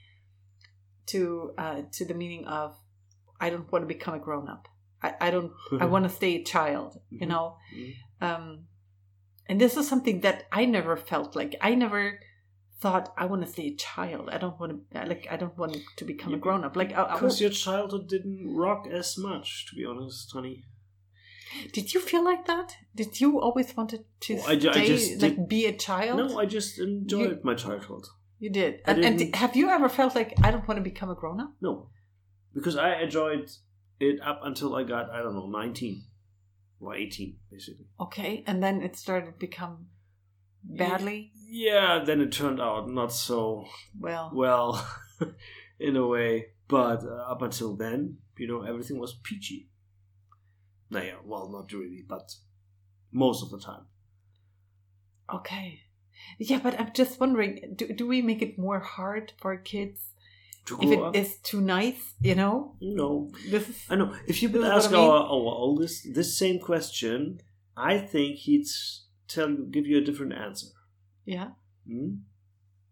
[1.08, 2.75] to uh, to the meaning of
[3.39, 4.67] I don't want to become a grown up.
[5.04, 5.51] I, I don't.
[5.80, 6.99] I want to stay a child.
[7.10, 7.30] You Mhm.
[7.30, 7.58] know.
[7.75, 7.93] Mhm.
[8.21, 8.45] Um,
[9.47, 11.56] and this is something that I never felt like.
[11.62, 12.19] I never
[12.79, 14.29] thought I want to stay a child.
[14.31, 15.27] I don't want to like.
[15.31, 16.75] I don't want to become a grown up.
[16.75, 20.63] Like, I, I Because was, your childhood didn't rock as much, to be honest, honey.
[21.73, 22.75] did you feel like that?
[22.95, 26.17] Did you always wanted to Oh, I I stay just like did- be a child?
[26.17, 28.05] No, I just enjoyed my childhood.
[28.39, 28.81] you did.
[28.85, 31.39] I And, and have you ever felt like I don't want to become a grown
[31.39, 31.53] up?
[31.61, 31.89] No,
[32.53, 33.49] because I enjoyed
[33.99, 36.03] it up until I got I don't know nineteen
[36.81, 37.88] or eighteen, basically.
[38.05, 39.88] Okay, and then it started to become
[40.65, 41.32] badly.
[41.47, 43.65] Yeah, then it turned out not so
[43.99, 44.88] Well, well,
[45.80, 46.47] in a way.
[46.67, 49.69] But uh, up until then, you know, everything was peachy.
[50.89, 52.34] Nah, yeah, well, not really, but
[53.12, 53.86] most of the time.
[55.34, 55.82] okay.
[56.39, 59.99] Yeah, but I'm just wondering, do, do we make it more hard for kids
[60.65, 62.13] To if grow up, it is too nice?
[62.21, 64.15] You know, no, this is I know.
[64.28, 65.01] If you would ask I mean.
[65.01, 67.41] our, our oldest this same question,
[67.78, 70.67] I think he'd s- tell you, give you a different answer.
[71.25, 71.49] yeah.
[71.88, 72.15] Hmm?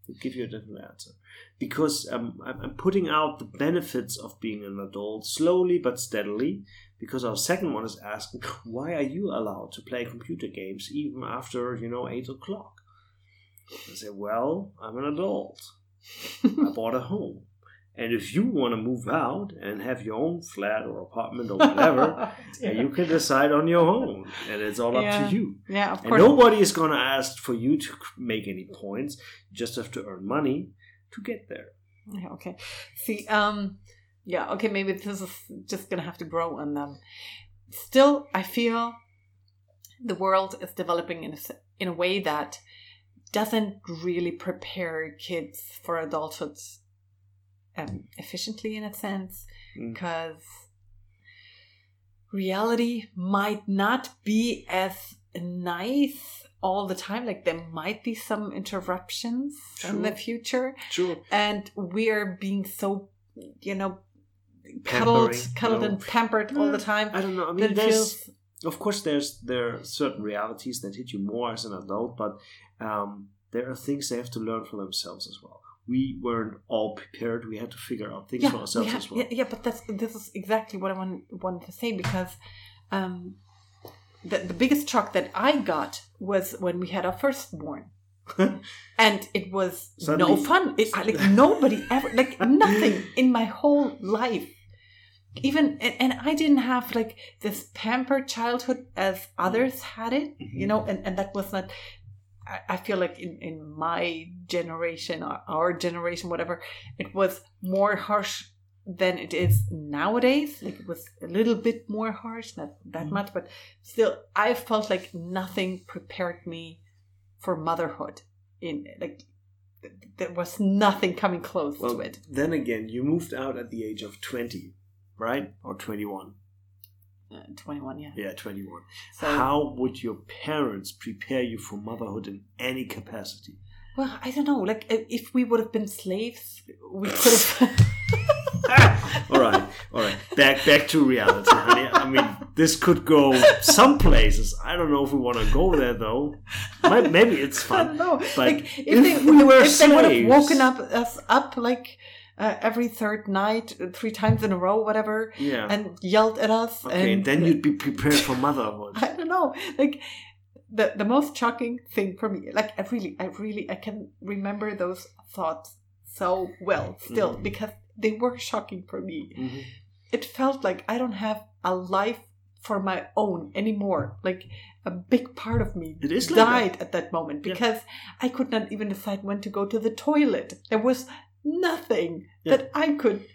[0.07, 1.11] He'd give you a different answer
[1.59, 6.63] because um, I'm, I'm putting out the benefits of being an adult slowly but steadily.
[6.99, 11.23] Because our second one is asking, why are you allowed to play computer games even
[11.23, 12.81] after you know eight o'clock?
[13.71, 15.61] I say, well, I'm an adult.
[16.43, 17.43] I bought a home.
[17.95, 21.58] And if you want to move out and have your own flat or apartment or
[21.58, 22.71] whatever, yeah.
[22.71, 24.25] you can decide on your own.
[24.49, 25.58] And it's all up to you.
[25.69, 26.19] yeah, of And course.
[26.21, 29.17] nobody is going to ask for you to make any points.
[29.51, 30.69] You just have to earn money
[31.12, 31.67] to get there.
[32.12, 32.56] Yeah, okay.
[32.95, 33.77] See, um,
[34.25, 35.29] yeah, okay, maybe this is
[35.65, 36.99] just gonna have to grow on them.
[37.71, 38.93] Still, I feel
[40.03, 41.38] the world is developing in a,
[41.79, 42.60] in a way that
[43.32, 46.58] doesn't really prepare kids for adulthood
[47.77, 49.45] um, efficiently, in a sense,
[49.77, 49.93] Mm.
[49.93, 50.43] because
[52.31, 57.25] reality might not be as nice all the time.
[57.25, 59.55] Like there might be some interruptions
[59.88, 61.17] in the future Sure.
[61.31, 63.09] and we're being so
[63.62, 63.99] you know
[64.86, 65.88] cuddled cuddled no.
[65.89, 67.49] and pampered all the time I don't know.
[67.49, 68.29] I mean, there's,
[68.63, 72.38] of course, there's there are certain realities that hit you more as an adult, but
[72.79, 75.62] um, there are things they have to learn for themselves as well.
[75.87, 77.47] We weren't all prepared.
[77.47, 79.19] We had to figure out things yeah, for ourselves have- as well.
[79.19, 82.37] yeah yeah but that's this is exactly what i want, wanted to say because
[82.91, 83.35] um
[84.23, 87.89] the, the biggest shock that i got was when we had our firstborn
[88.97, 90.75] and it was no fun.
[90.77, 94.47] It, like nobody ever like nothing in my whole life.
[95.35, 100.67] Even and, and i didn't have like this pampered childhood as others had it you
[100.67, 101.71] know and, and that was not
[102.69, 106.62] I- feel like in, in my generation or our generation, whatever,
[106.99, 108.45] it was more harsh
[108.86, 110.62] than it is nowadays.
[110.62, 113.12] Like it was a little bit more harsh, not that Mhm.
[113.12, 113.47] much, but
[113.82, 116.82] still, I felt like nothing prepared me
[117.39, 118.21] for motherhood.
[118.62, 119.21] In like,
[120.17, 122.19] there was nothing coming close Well, to it.
[122.29, 124.73] then again, you moved out at the age of twenty,
[125.17, 126.36] right, or twenty-one?
[127.33, 128.11] Uh, Twenty-one, yeah.
[128.15, 128.83] Yeah, twenty-one.
[129.13, 133.55] So, How would your parents prepare you for motherhood in any capacity?
[133.97, 134.59] well, I don't know.
[134.59, 137.89] Like, if we would have been slaves, we could have.
[139.29, 140.15] all right, all right.
[140.35, 141.89] Back back to reality, honey.
[141.91, 144.55] I mean, this could go some places.
[144.63, 146.35] I don't know if we want to go there though.
[146.83, 147.79] Maybe it's fun.
[147.79, 148.17] I don't know.
[148.17, 151.57] But like if, if they, we were if they would have woken up us up
[151.57, 151.97] like
[152.37, 155.67] uh, every third night, uh, three times in a row, whatever, Yeah.
[155.69, 158.97] and yelled at us, okay, and then you'd be prepared for motherhood.
[158.97, 160.01] I don't know, like
[160.71, 164.75] the the most shocking thing for me, like I really, I really, I can remember
[164.75, 167.43] those thoughts so well still Mhm.
[167.43, 169.19] because they were shocking for me.
[169.37, 169.63] Mhm.
[170.11, 172.19] It felt like I don't have a life
[172.61, 174.17] for my own anymore.
[174.23, 174.47] Like
[174.85, 177.53] a big part of me It is like died at that moment Yeah.
[177.53, 177.79] because
[178.21, 180.53] I could not even decide when to go to the toilet.
[180.69, 181.07] There was
[181.43, 182.57] nothing Yeah.
[182.57, 183.26] that I could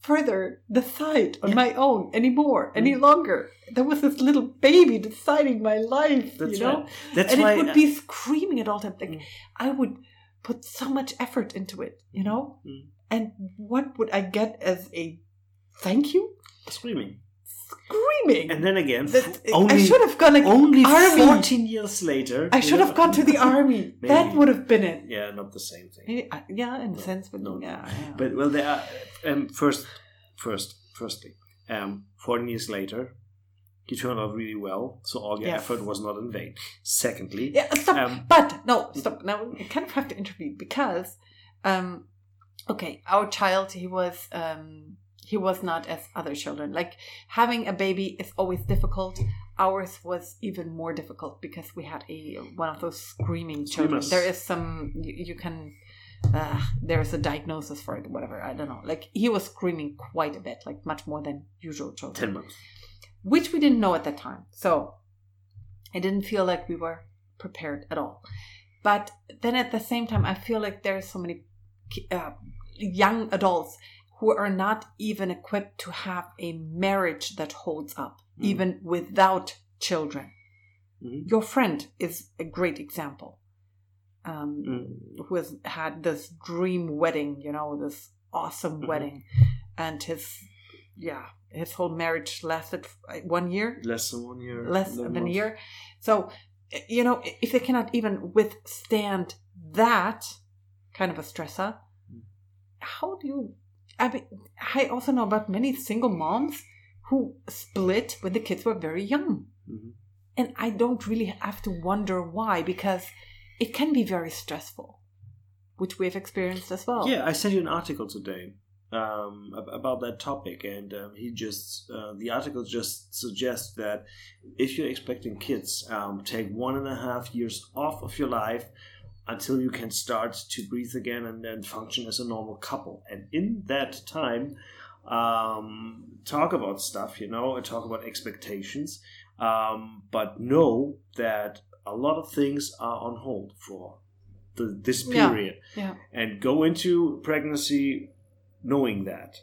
[0.00, 1.54] further decide on Yeah.
[1.54, 3.00] my own anymore, any Mm.
[3.00, 3.50] longer.
[3.74, 6.80] There was this little baby deciding my life, That's you know?
[6.80, 6.88] right.
[7.14, 8.96] That's and why it would be screaming at all times.
[9.00, 9.22] Like Mm.
[9.56, 9.96] I would
[10.42, 12.60] put so much effort into it, you know?
[12.66, 12.88] Mm.
[13.10, 15.18] And what would I get as a
[15.80, 16.36] thank you?
[16.68, 17.20] screaming.
[17.86, 18.50] Screaming.
[18.50, 21.26] And then again, That- f- I only should have gone like only army.
[21.26, 22.48] fourteen years later.
[22.52, 23.94] I should have gone to the army.
[24.02, 25.04] That would have been it.
[25.08, 26.04] Yeah, not the same thing.
[26.08, 27.66] Maybe, uh, yeah, in a sense, but no, no.
[27.66, 28.12] yeah, yeah.
[28.16, 28.82] But well, there are.
[29.30, 29.86] Um, first,
[30.36, 31.32] first, firstly,
[31.68, 33.14] um, fourteen years later,
[33.88, 35.60] you turned out really well, so all your Yes.
[35.62, 36.54] effort was not in vain.
[36.82, 37.96] Secondly, yeah, stop.
[37.96, 39.22] um, but no, stop.
[39.24, 41.16] Now I kind of have to intervene because,
[41.64, 42.06] um,
[42.68, 44.96] okay, our child he was um
[45.26, 46.72] he was not as other children.
[46.72, 46.96] Like
[47.28, 49.18] having a baby is always difficult.
[49.58, 54.02] Ours was even more difficult because we had a one of those screaming children.
[54.02, 54.10] Screamers.
[54.10, 55.74] There is some you, you can
[56.32, 58.42] uh, there's a diagnosis for it, whatever.
[58.42, 58.80] I don't know.
[58.84, 62.54] Like he was screaming quite a bit, like much more than usual children Ten months.
[63.22, 64.44] which we didn't know at that time.
[64.50, 64.94] So
[65.94, 67.04] I didn't feel like we were
[67.38, 68.22] prepared at all.
[68.82, 69.10] But
[69.42, 71.44] then at the same time, I feel like there are so many
[72.10, 72.32] uh,
[72.76, 73.76] young adults
[74.18, 78.44] who are not even equipped to have a marriage that holds up, Mm.
[78.44, 80.32] even without children.
[81.02, 81.28] Mhm.
[81.30, 83.38] Your friend is a great example.
[84.24, 85.26] Um, Mm.
[85.26, 88.86] who has had this dream wedding, you know, this awesome Mhm.
[88.88, 89.24] wedding,
[89.76, 90.38] and his,
[90.96, 94.68] yeah, his whole marriage lasted uh, one year, Less than one year.
[94.70, 95.58] less eleven than a year.
[96.00, 96.30] So,
[96.88, 99.34] you know, if they cannot even withstand
[99.72, 100.24] that
[100.94, 101.78] kind of a stressor,
[102.10, 102.22] Mm.
[102.78, 103.54] how do you?
[103.98, 104.26] I mean,
[104.74, 106.62] I also know about many single moms
[107.08, 109.46] who split when the kids were very young.
[109.70, 109.92] Mhm.
[110.36, 113.06] And I don't really have to wonder why, because
[113.60, 115.00] it can be very stressful,
[115.76, 117.08] which we've experienced as well.
[117.08, 118.54] Yeah, I sent you an article today
[118.92, 124.06] um, about that topic, and um, he just uh, the article just suggests that
[124.58, 128.66] if you're expecting kids, um, take one and a half years off of your life
[129.26, 133.26] until you can start to breathe again and then function as a normal couple, and
[133.32, 134.56] in that time.
[135.06, 139.00] Um, talk about stuff, you know, and talk about expectations,
[139.38, 143.98] um, but know that a lot of things are on hold for
[144.56, 145.28] the, this Yeah.
[145.28, 145.94] period Yeah.
[146.10, 148.12] and go into pregnancy
[148.62, 149.36] knowing that.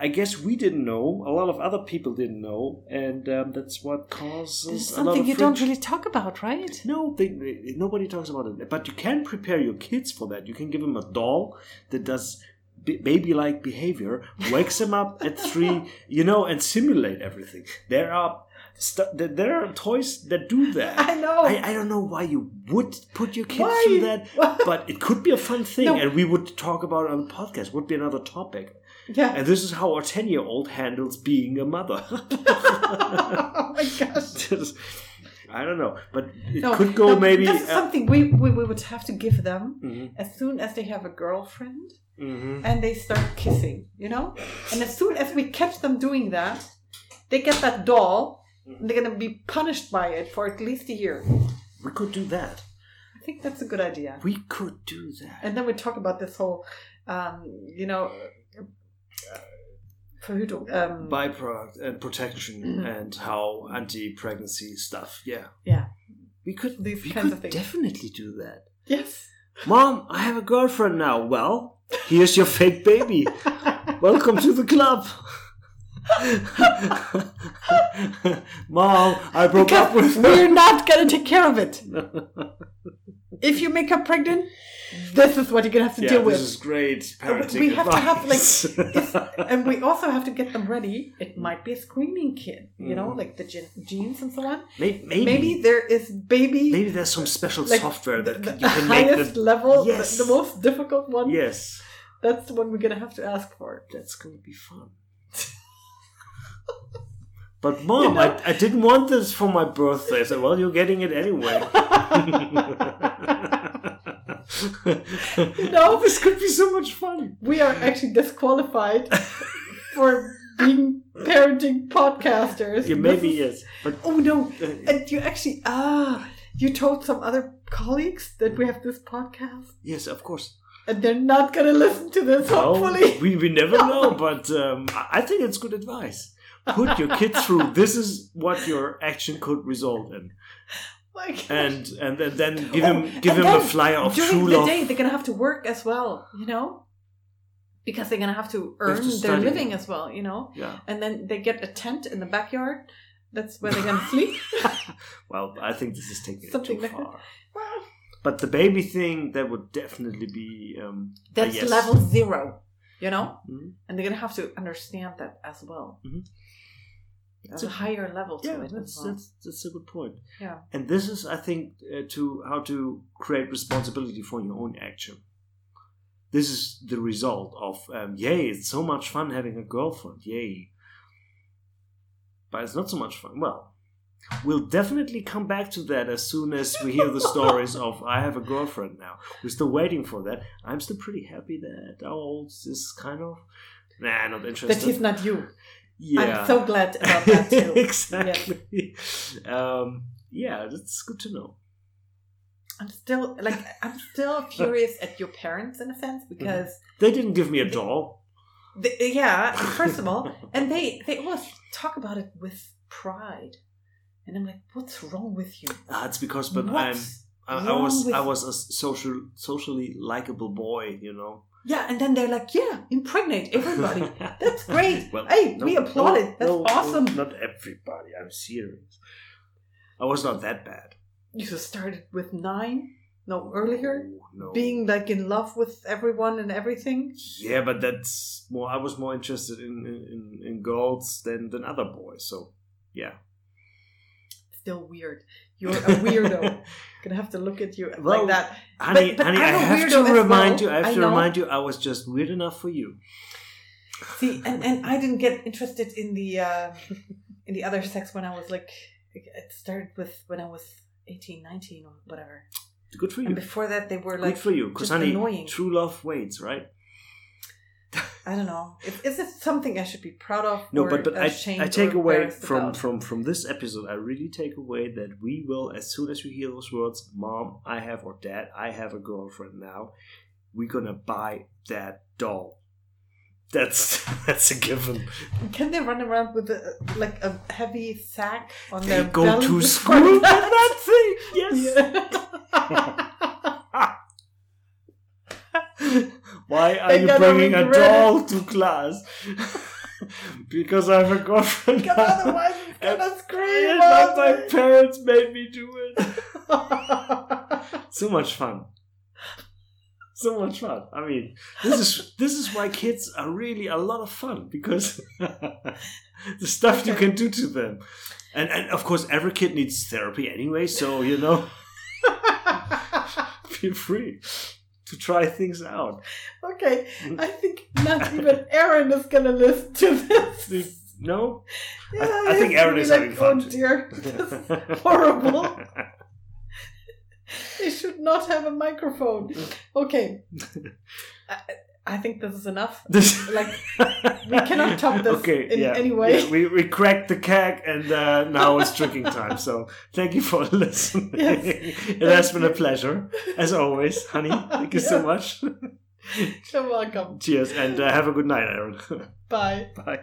[0.00, 1.24] I, guess we didn't know.
[1.26, 5.26] A lot of other people didn't know, and um, that's what causes a lot something
[5.26, 6.80] you don't really talk about, right?
[6.84, 8.68] No, they, they- nobody talks about it.
[8.68, 10.46] But you can prepare your kids for that.
[10.46, 11.56] You can give them a doll
[11.90, 12.42] that does
[12.84, 14.22] b- baby-like behavior,
[14.52, 17.64] wakes them up at three, you know, and simulate everything.
[17.88, 18.42] There are
[19.14, 20.98] there- there are toys that do that.
[20.98, 21.40] I know.
[21.42, 23.82] I, I don't know why you would put your kids Why?
[23.86, 24.28] through that,
[24.64, 25.96] but it could be a fun thing, No.
[26.00, 27.72] and we would talk about it on the podcast.
[27.74, 29.34] Would be another topic, yeah.
[29.36, 32.04] and this is how our ten-year-old handles being a mother.
[32.10, 34.32] oh my gosh.
[34.34, 34.76] Just-
[35.52, 37.44] I don't know, but it No, could go no, maybe.
[37.44, 40.60] This is uh, something we, we, we would have to give them mhm, as soon
[40.60, 42.62] as they have a girlfriend mhm.
[42.64, 44.34] and they start kissing, you know?
[44.72, 46.64] And as soon as we catch them doing that,
[47.30, 50.88] they get that doll and they're going to be punished by it for at least
[50.88, 51.24] a year.
[51.84, 52.62] We could do that.
[53.16, 54.20] I think that's a good idea.
[54.22, 55.40] We could do that.
[55.42, 56.64] And then we talk about this whole,
[57.08, 58.12] um, you know,
[60.22, 62.84] Verhütung, um, Byproduct and protection Mhm.
[63.00, 65.22] and how anti-pregnancy stuff.
[65.24, 65.86] Yeah, yeah.
[66.44, 66.82] we could.
[66.84, 67.54] These we kinds could of things.
[67.54, 68.64] definitely do that.
[68.86, 69.26] Yes.
[69.66, 71.24] Mom, I have a girlfriend now.
[71.24, 73.26] Well, here's your fake baby.
[74.00, 75.06] Welcome to the club.
[78.68, 81.82] Mom, I broke up Because with we're not going to take care of it.
[83.42, 84.50] If you make her pregnant,
[85.14, 86.34] this is what you're going to have to yeah, deal with.
[86.34, 88.42] this is great parenting we have to have, like,
[89.50, 91.14] and we also have to get them ready.
[91.18, 93.16] It might be a screaming kid, you know, Mhm.
[93.16, 94.60] like the gen- genes and so on.
[94.78, 98.58] May- maybe, Maybe there is baby, maybe there's some special like, software that the, you
[98.58, 100.18] the can make highest the level, the- Yes.
[100.18, 101.30] the, most difficult one.
[101.30, 101.80] yes.
[102.20, 103.86] That's the one we're gonna have to ask for.
[103.90, 104.90] That's gonna be fun.
[107.62, 110.20] But mom, You know- I, I didn't want this for my birthday.
[110.20, 111.60] I said, well, you're getting it anyway.
[115.72, 116.00] No.
[116.00, 117.36] this could be so much fun.
[117.40, 119.14] We are actually disqualified
[119.94, 122.86] for being parenting podcasters.
[122.88, 124.52] Yeah, maybe is- yes, but Oh no!
[124.62, 129.72] uh, And you actually ah, you told some other colleagues that we have this podcast,
[129.82, 130.56] yes, of course.
[130.88, 132.50] and they're not gonna listen to this.
[132.50, 136.34] Well, Hopefully, we, we never know, but um, I think it's good advice.
[136.66, 137.72] Put your kid through.
[137.72, 140.32] This is what your action could result in,
[141.50, 144.58] and and then, then give Oh, him give him a flyer of during true the
[144.58, 144.66] love.
[144.66, 146.84] day they're gonna have to work as well you know
[147.84, 150.52] because they're gonna have to They have earn to their living as well you know
[150.54, 150.78] Yeah.
[150.86, 152.90] and then they get a tent in the backyard
[153.32, 154.36] that's where they're gonna sleep
[155.28, 157.04] Well, I think this is taking it Something too like that.
[157.04, 157.20] far.
[157.54, 157.78] well
[158.22, 160.76] But the baby thing, that would definitely be.
[160.82, 161.68] Um, that's yes.
[161.70, 162.60] level zero
[163.00, 163.72] you know Mhm.
[163.88, 166.22] and they're gonna have to understand that as well Mhm.
[167.48, 169.06] There's a higher level to Yeah, it that's, well.
[169.08, 170.16] that's that's a good point.
[170.40, 174.76] yeah And this is, I think, uh, to how to create responsibility for your own
[174.80, 175.16] action.
[176.32, 180.70] This is the result of, um, yay, it's so much fun having a girlfriend, yay.
[182.50, 183.40] But it's not so much fun.
[183.40, 183.72] Well,
[184.44, 188.20] we'll definitely come back to that as soon as we hear the stories of I
[188.20, 189.14] have a girlfriend now.
[189.42, 190.42] We're still waiting for that.
[190.64, 193.38] I'm still pretty happy that our old is kind of
[194.00, 194.68] Nah, not interested.
[194.80, 195.48] that he's not you.
[196.00, 196.40] Yeah.
[196.40, 197.72] I'm so glad about that too.
[197.76, 198.94] exactly.
[199.46, 201.56] Um, yeah, that's good to know.
[202.80, 207.34] I'm still like I'm still furious at your parents in a sense because They didn't
[207.34, 208.24] give me a doll.
[208.76, 213.56] they, yeah, first of all, and they they always talk about it with pride,
[214.26, 215.68] and I'm like, what's wrong with you?
[216.06, 216.96] It's because, but I'm.
[217.48, 221.44] I, I was I was a social socially likable boy, you know.
[221.64, 224.10] Yeah, and then they're like, yeah, impregnate everybody.
[224.40, 225.12] That's great.
[225.12, 226.38] Well, hey, no, we applaud no, it.
[226.38, 227.04] That's no, awesome.
[227.16, 228.10] not everybody.
[228.18, 228.98] I'm serious.
[230.00, 230.94] I was not that bad.
[231.34, 232.94] You just started with nine,
[233.26, 234.52] no earlier, No, no.
[234.52, 237.14] being like in love with everyone and everything.
[237.38, 238.68] Yeah, but that's more.
[238.70, 242.26] I was more interested in in, in girls than than other boys.
[242.26, 242.54] So
[242.94, 243.12] yeah.
[244.60, 245.22] Still weird.
[245.60, 246.40] You're a weirdo.
[247.04, 248.58] Gonna have to look at you Well, like that.
[248.80, 250.62] Honey, but honey, I I'm a have to remind well.
[250.62, 250.70] you.
[250.70, 251.08] I have I to know.
[251.08, 251.46] remind you.
[251.46, 252.96] I was just weird enough for you.
[254.18, 256.70] See, and, and I didn't get interested in the uh,
[257.46, 258.70] in the other sex when I was like,
[259.14, 260.62] it started with when I was
[261.08, 262.44] 18, 19 or whatever.
[262.98, 263.26] Good for you.
[263.28, 265.46] And before that, they were like Good for you, because annoying.
[265.46, 266.66] true love waits, right?
[268.26, 268.76] I don't know.
[268.84, 270.72] Is, is it something I should be proud of?
[270.72, 271.26] No, but but I,
[271.58, 272.76] I take away from about?
[272.76, 273.88] from from this episode.
[273.88, 277.60] I really take away that we will, as soon as we hear those words, "Mom,
[277.64, 279.92] I have," or "Dad, I have a girlfriend now,"
[280.52, 282.58] we're gonna buy that doll.
[283.52, 285.08] That's that's a given.
[285.52, 289.46] Can they run around with a, like a heavy sack on They their go belly
[289.46, 290.40] to school with that?
[290.50, 291.16] that thing.
[291.34, 293.06] Yes.
[295.80, 296.10] Yeah.
[296.50, 299.04] Why are you bringing a doll to class?
[300.48, 301.82] because I have a girlfriend.
[301.82, 303.78] Because otherwise it's gonna scream.
[303.78, 306.06] My parents made me do it.
[307.92, 308.64] So much fun.
[310.14, 310.84] So much fun.
[310.92, 315.00] I mean, this is this is why kids are really a lot of fun because
[315.18, 317.80] the stuff you can do to them,
[318.34, 320.66] and and of course every kid needs therapy anyway.
[320.66, 321.48] So you know,
[323.46, 324.20] feel free
[324.90, 326.02] to try things out.
[326.44, 327.20] okay, mm.
[327.20, 329.94] I think not even Aaron is gonna listen to
[330.48, 330.76] this.
[331.00, 331.44] No,
[331.94, 335.58] Yeah, I think he's Aaron is be having fun Oh dear, this is horrible.
[337.60, 339.32] They should not have a microphone.
[339.76, 340.24] Okay,
[341.28, 341.36] I,
[341.86, 342.84] I think this is enough.
[342.88, 343.48] This- Like,
[344.30, 346.20] we cannot top this in any way.
[346.22, 349.38] Yeah, we, we cracked the keg and uh, now it's drinking time.
[349.38, 351.10] So thank you for listening.
[351.14, 351.44] Yes.
[351.88, 354.30] it has been a pleasure, as always, honey.
[354.30, 355.42] Thank you so much.
[356.52, 357.18] You're welcome.
[357.18, 358.78] Cheers and uh, have a good night, Aaron.
[359.28, 359.70] Bye.
[359.74, 360.00] Bye.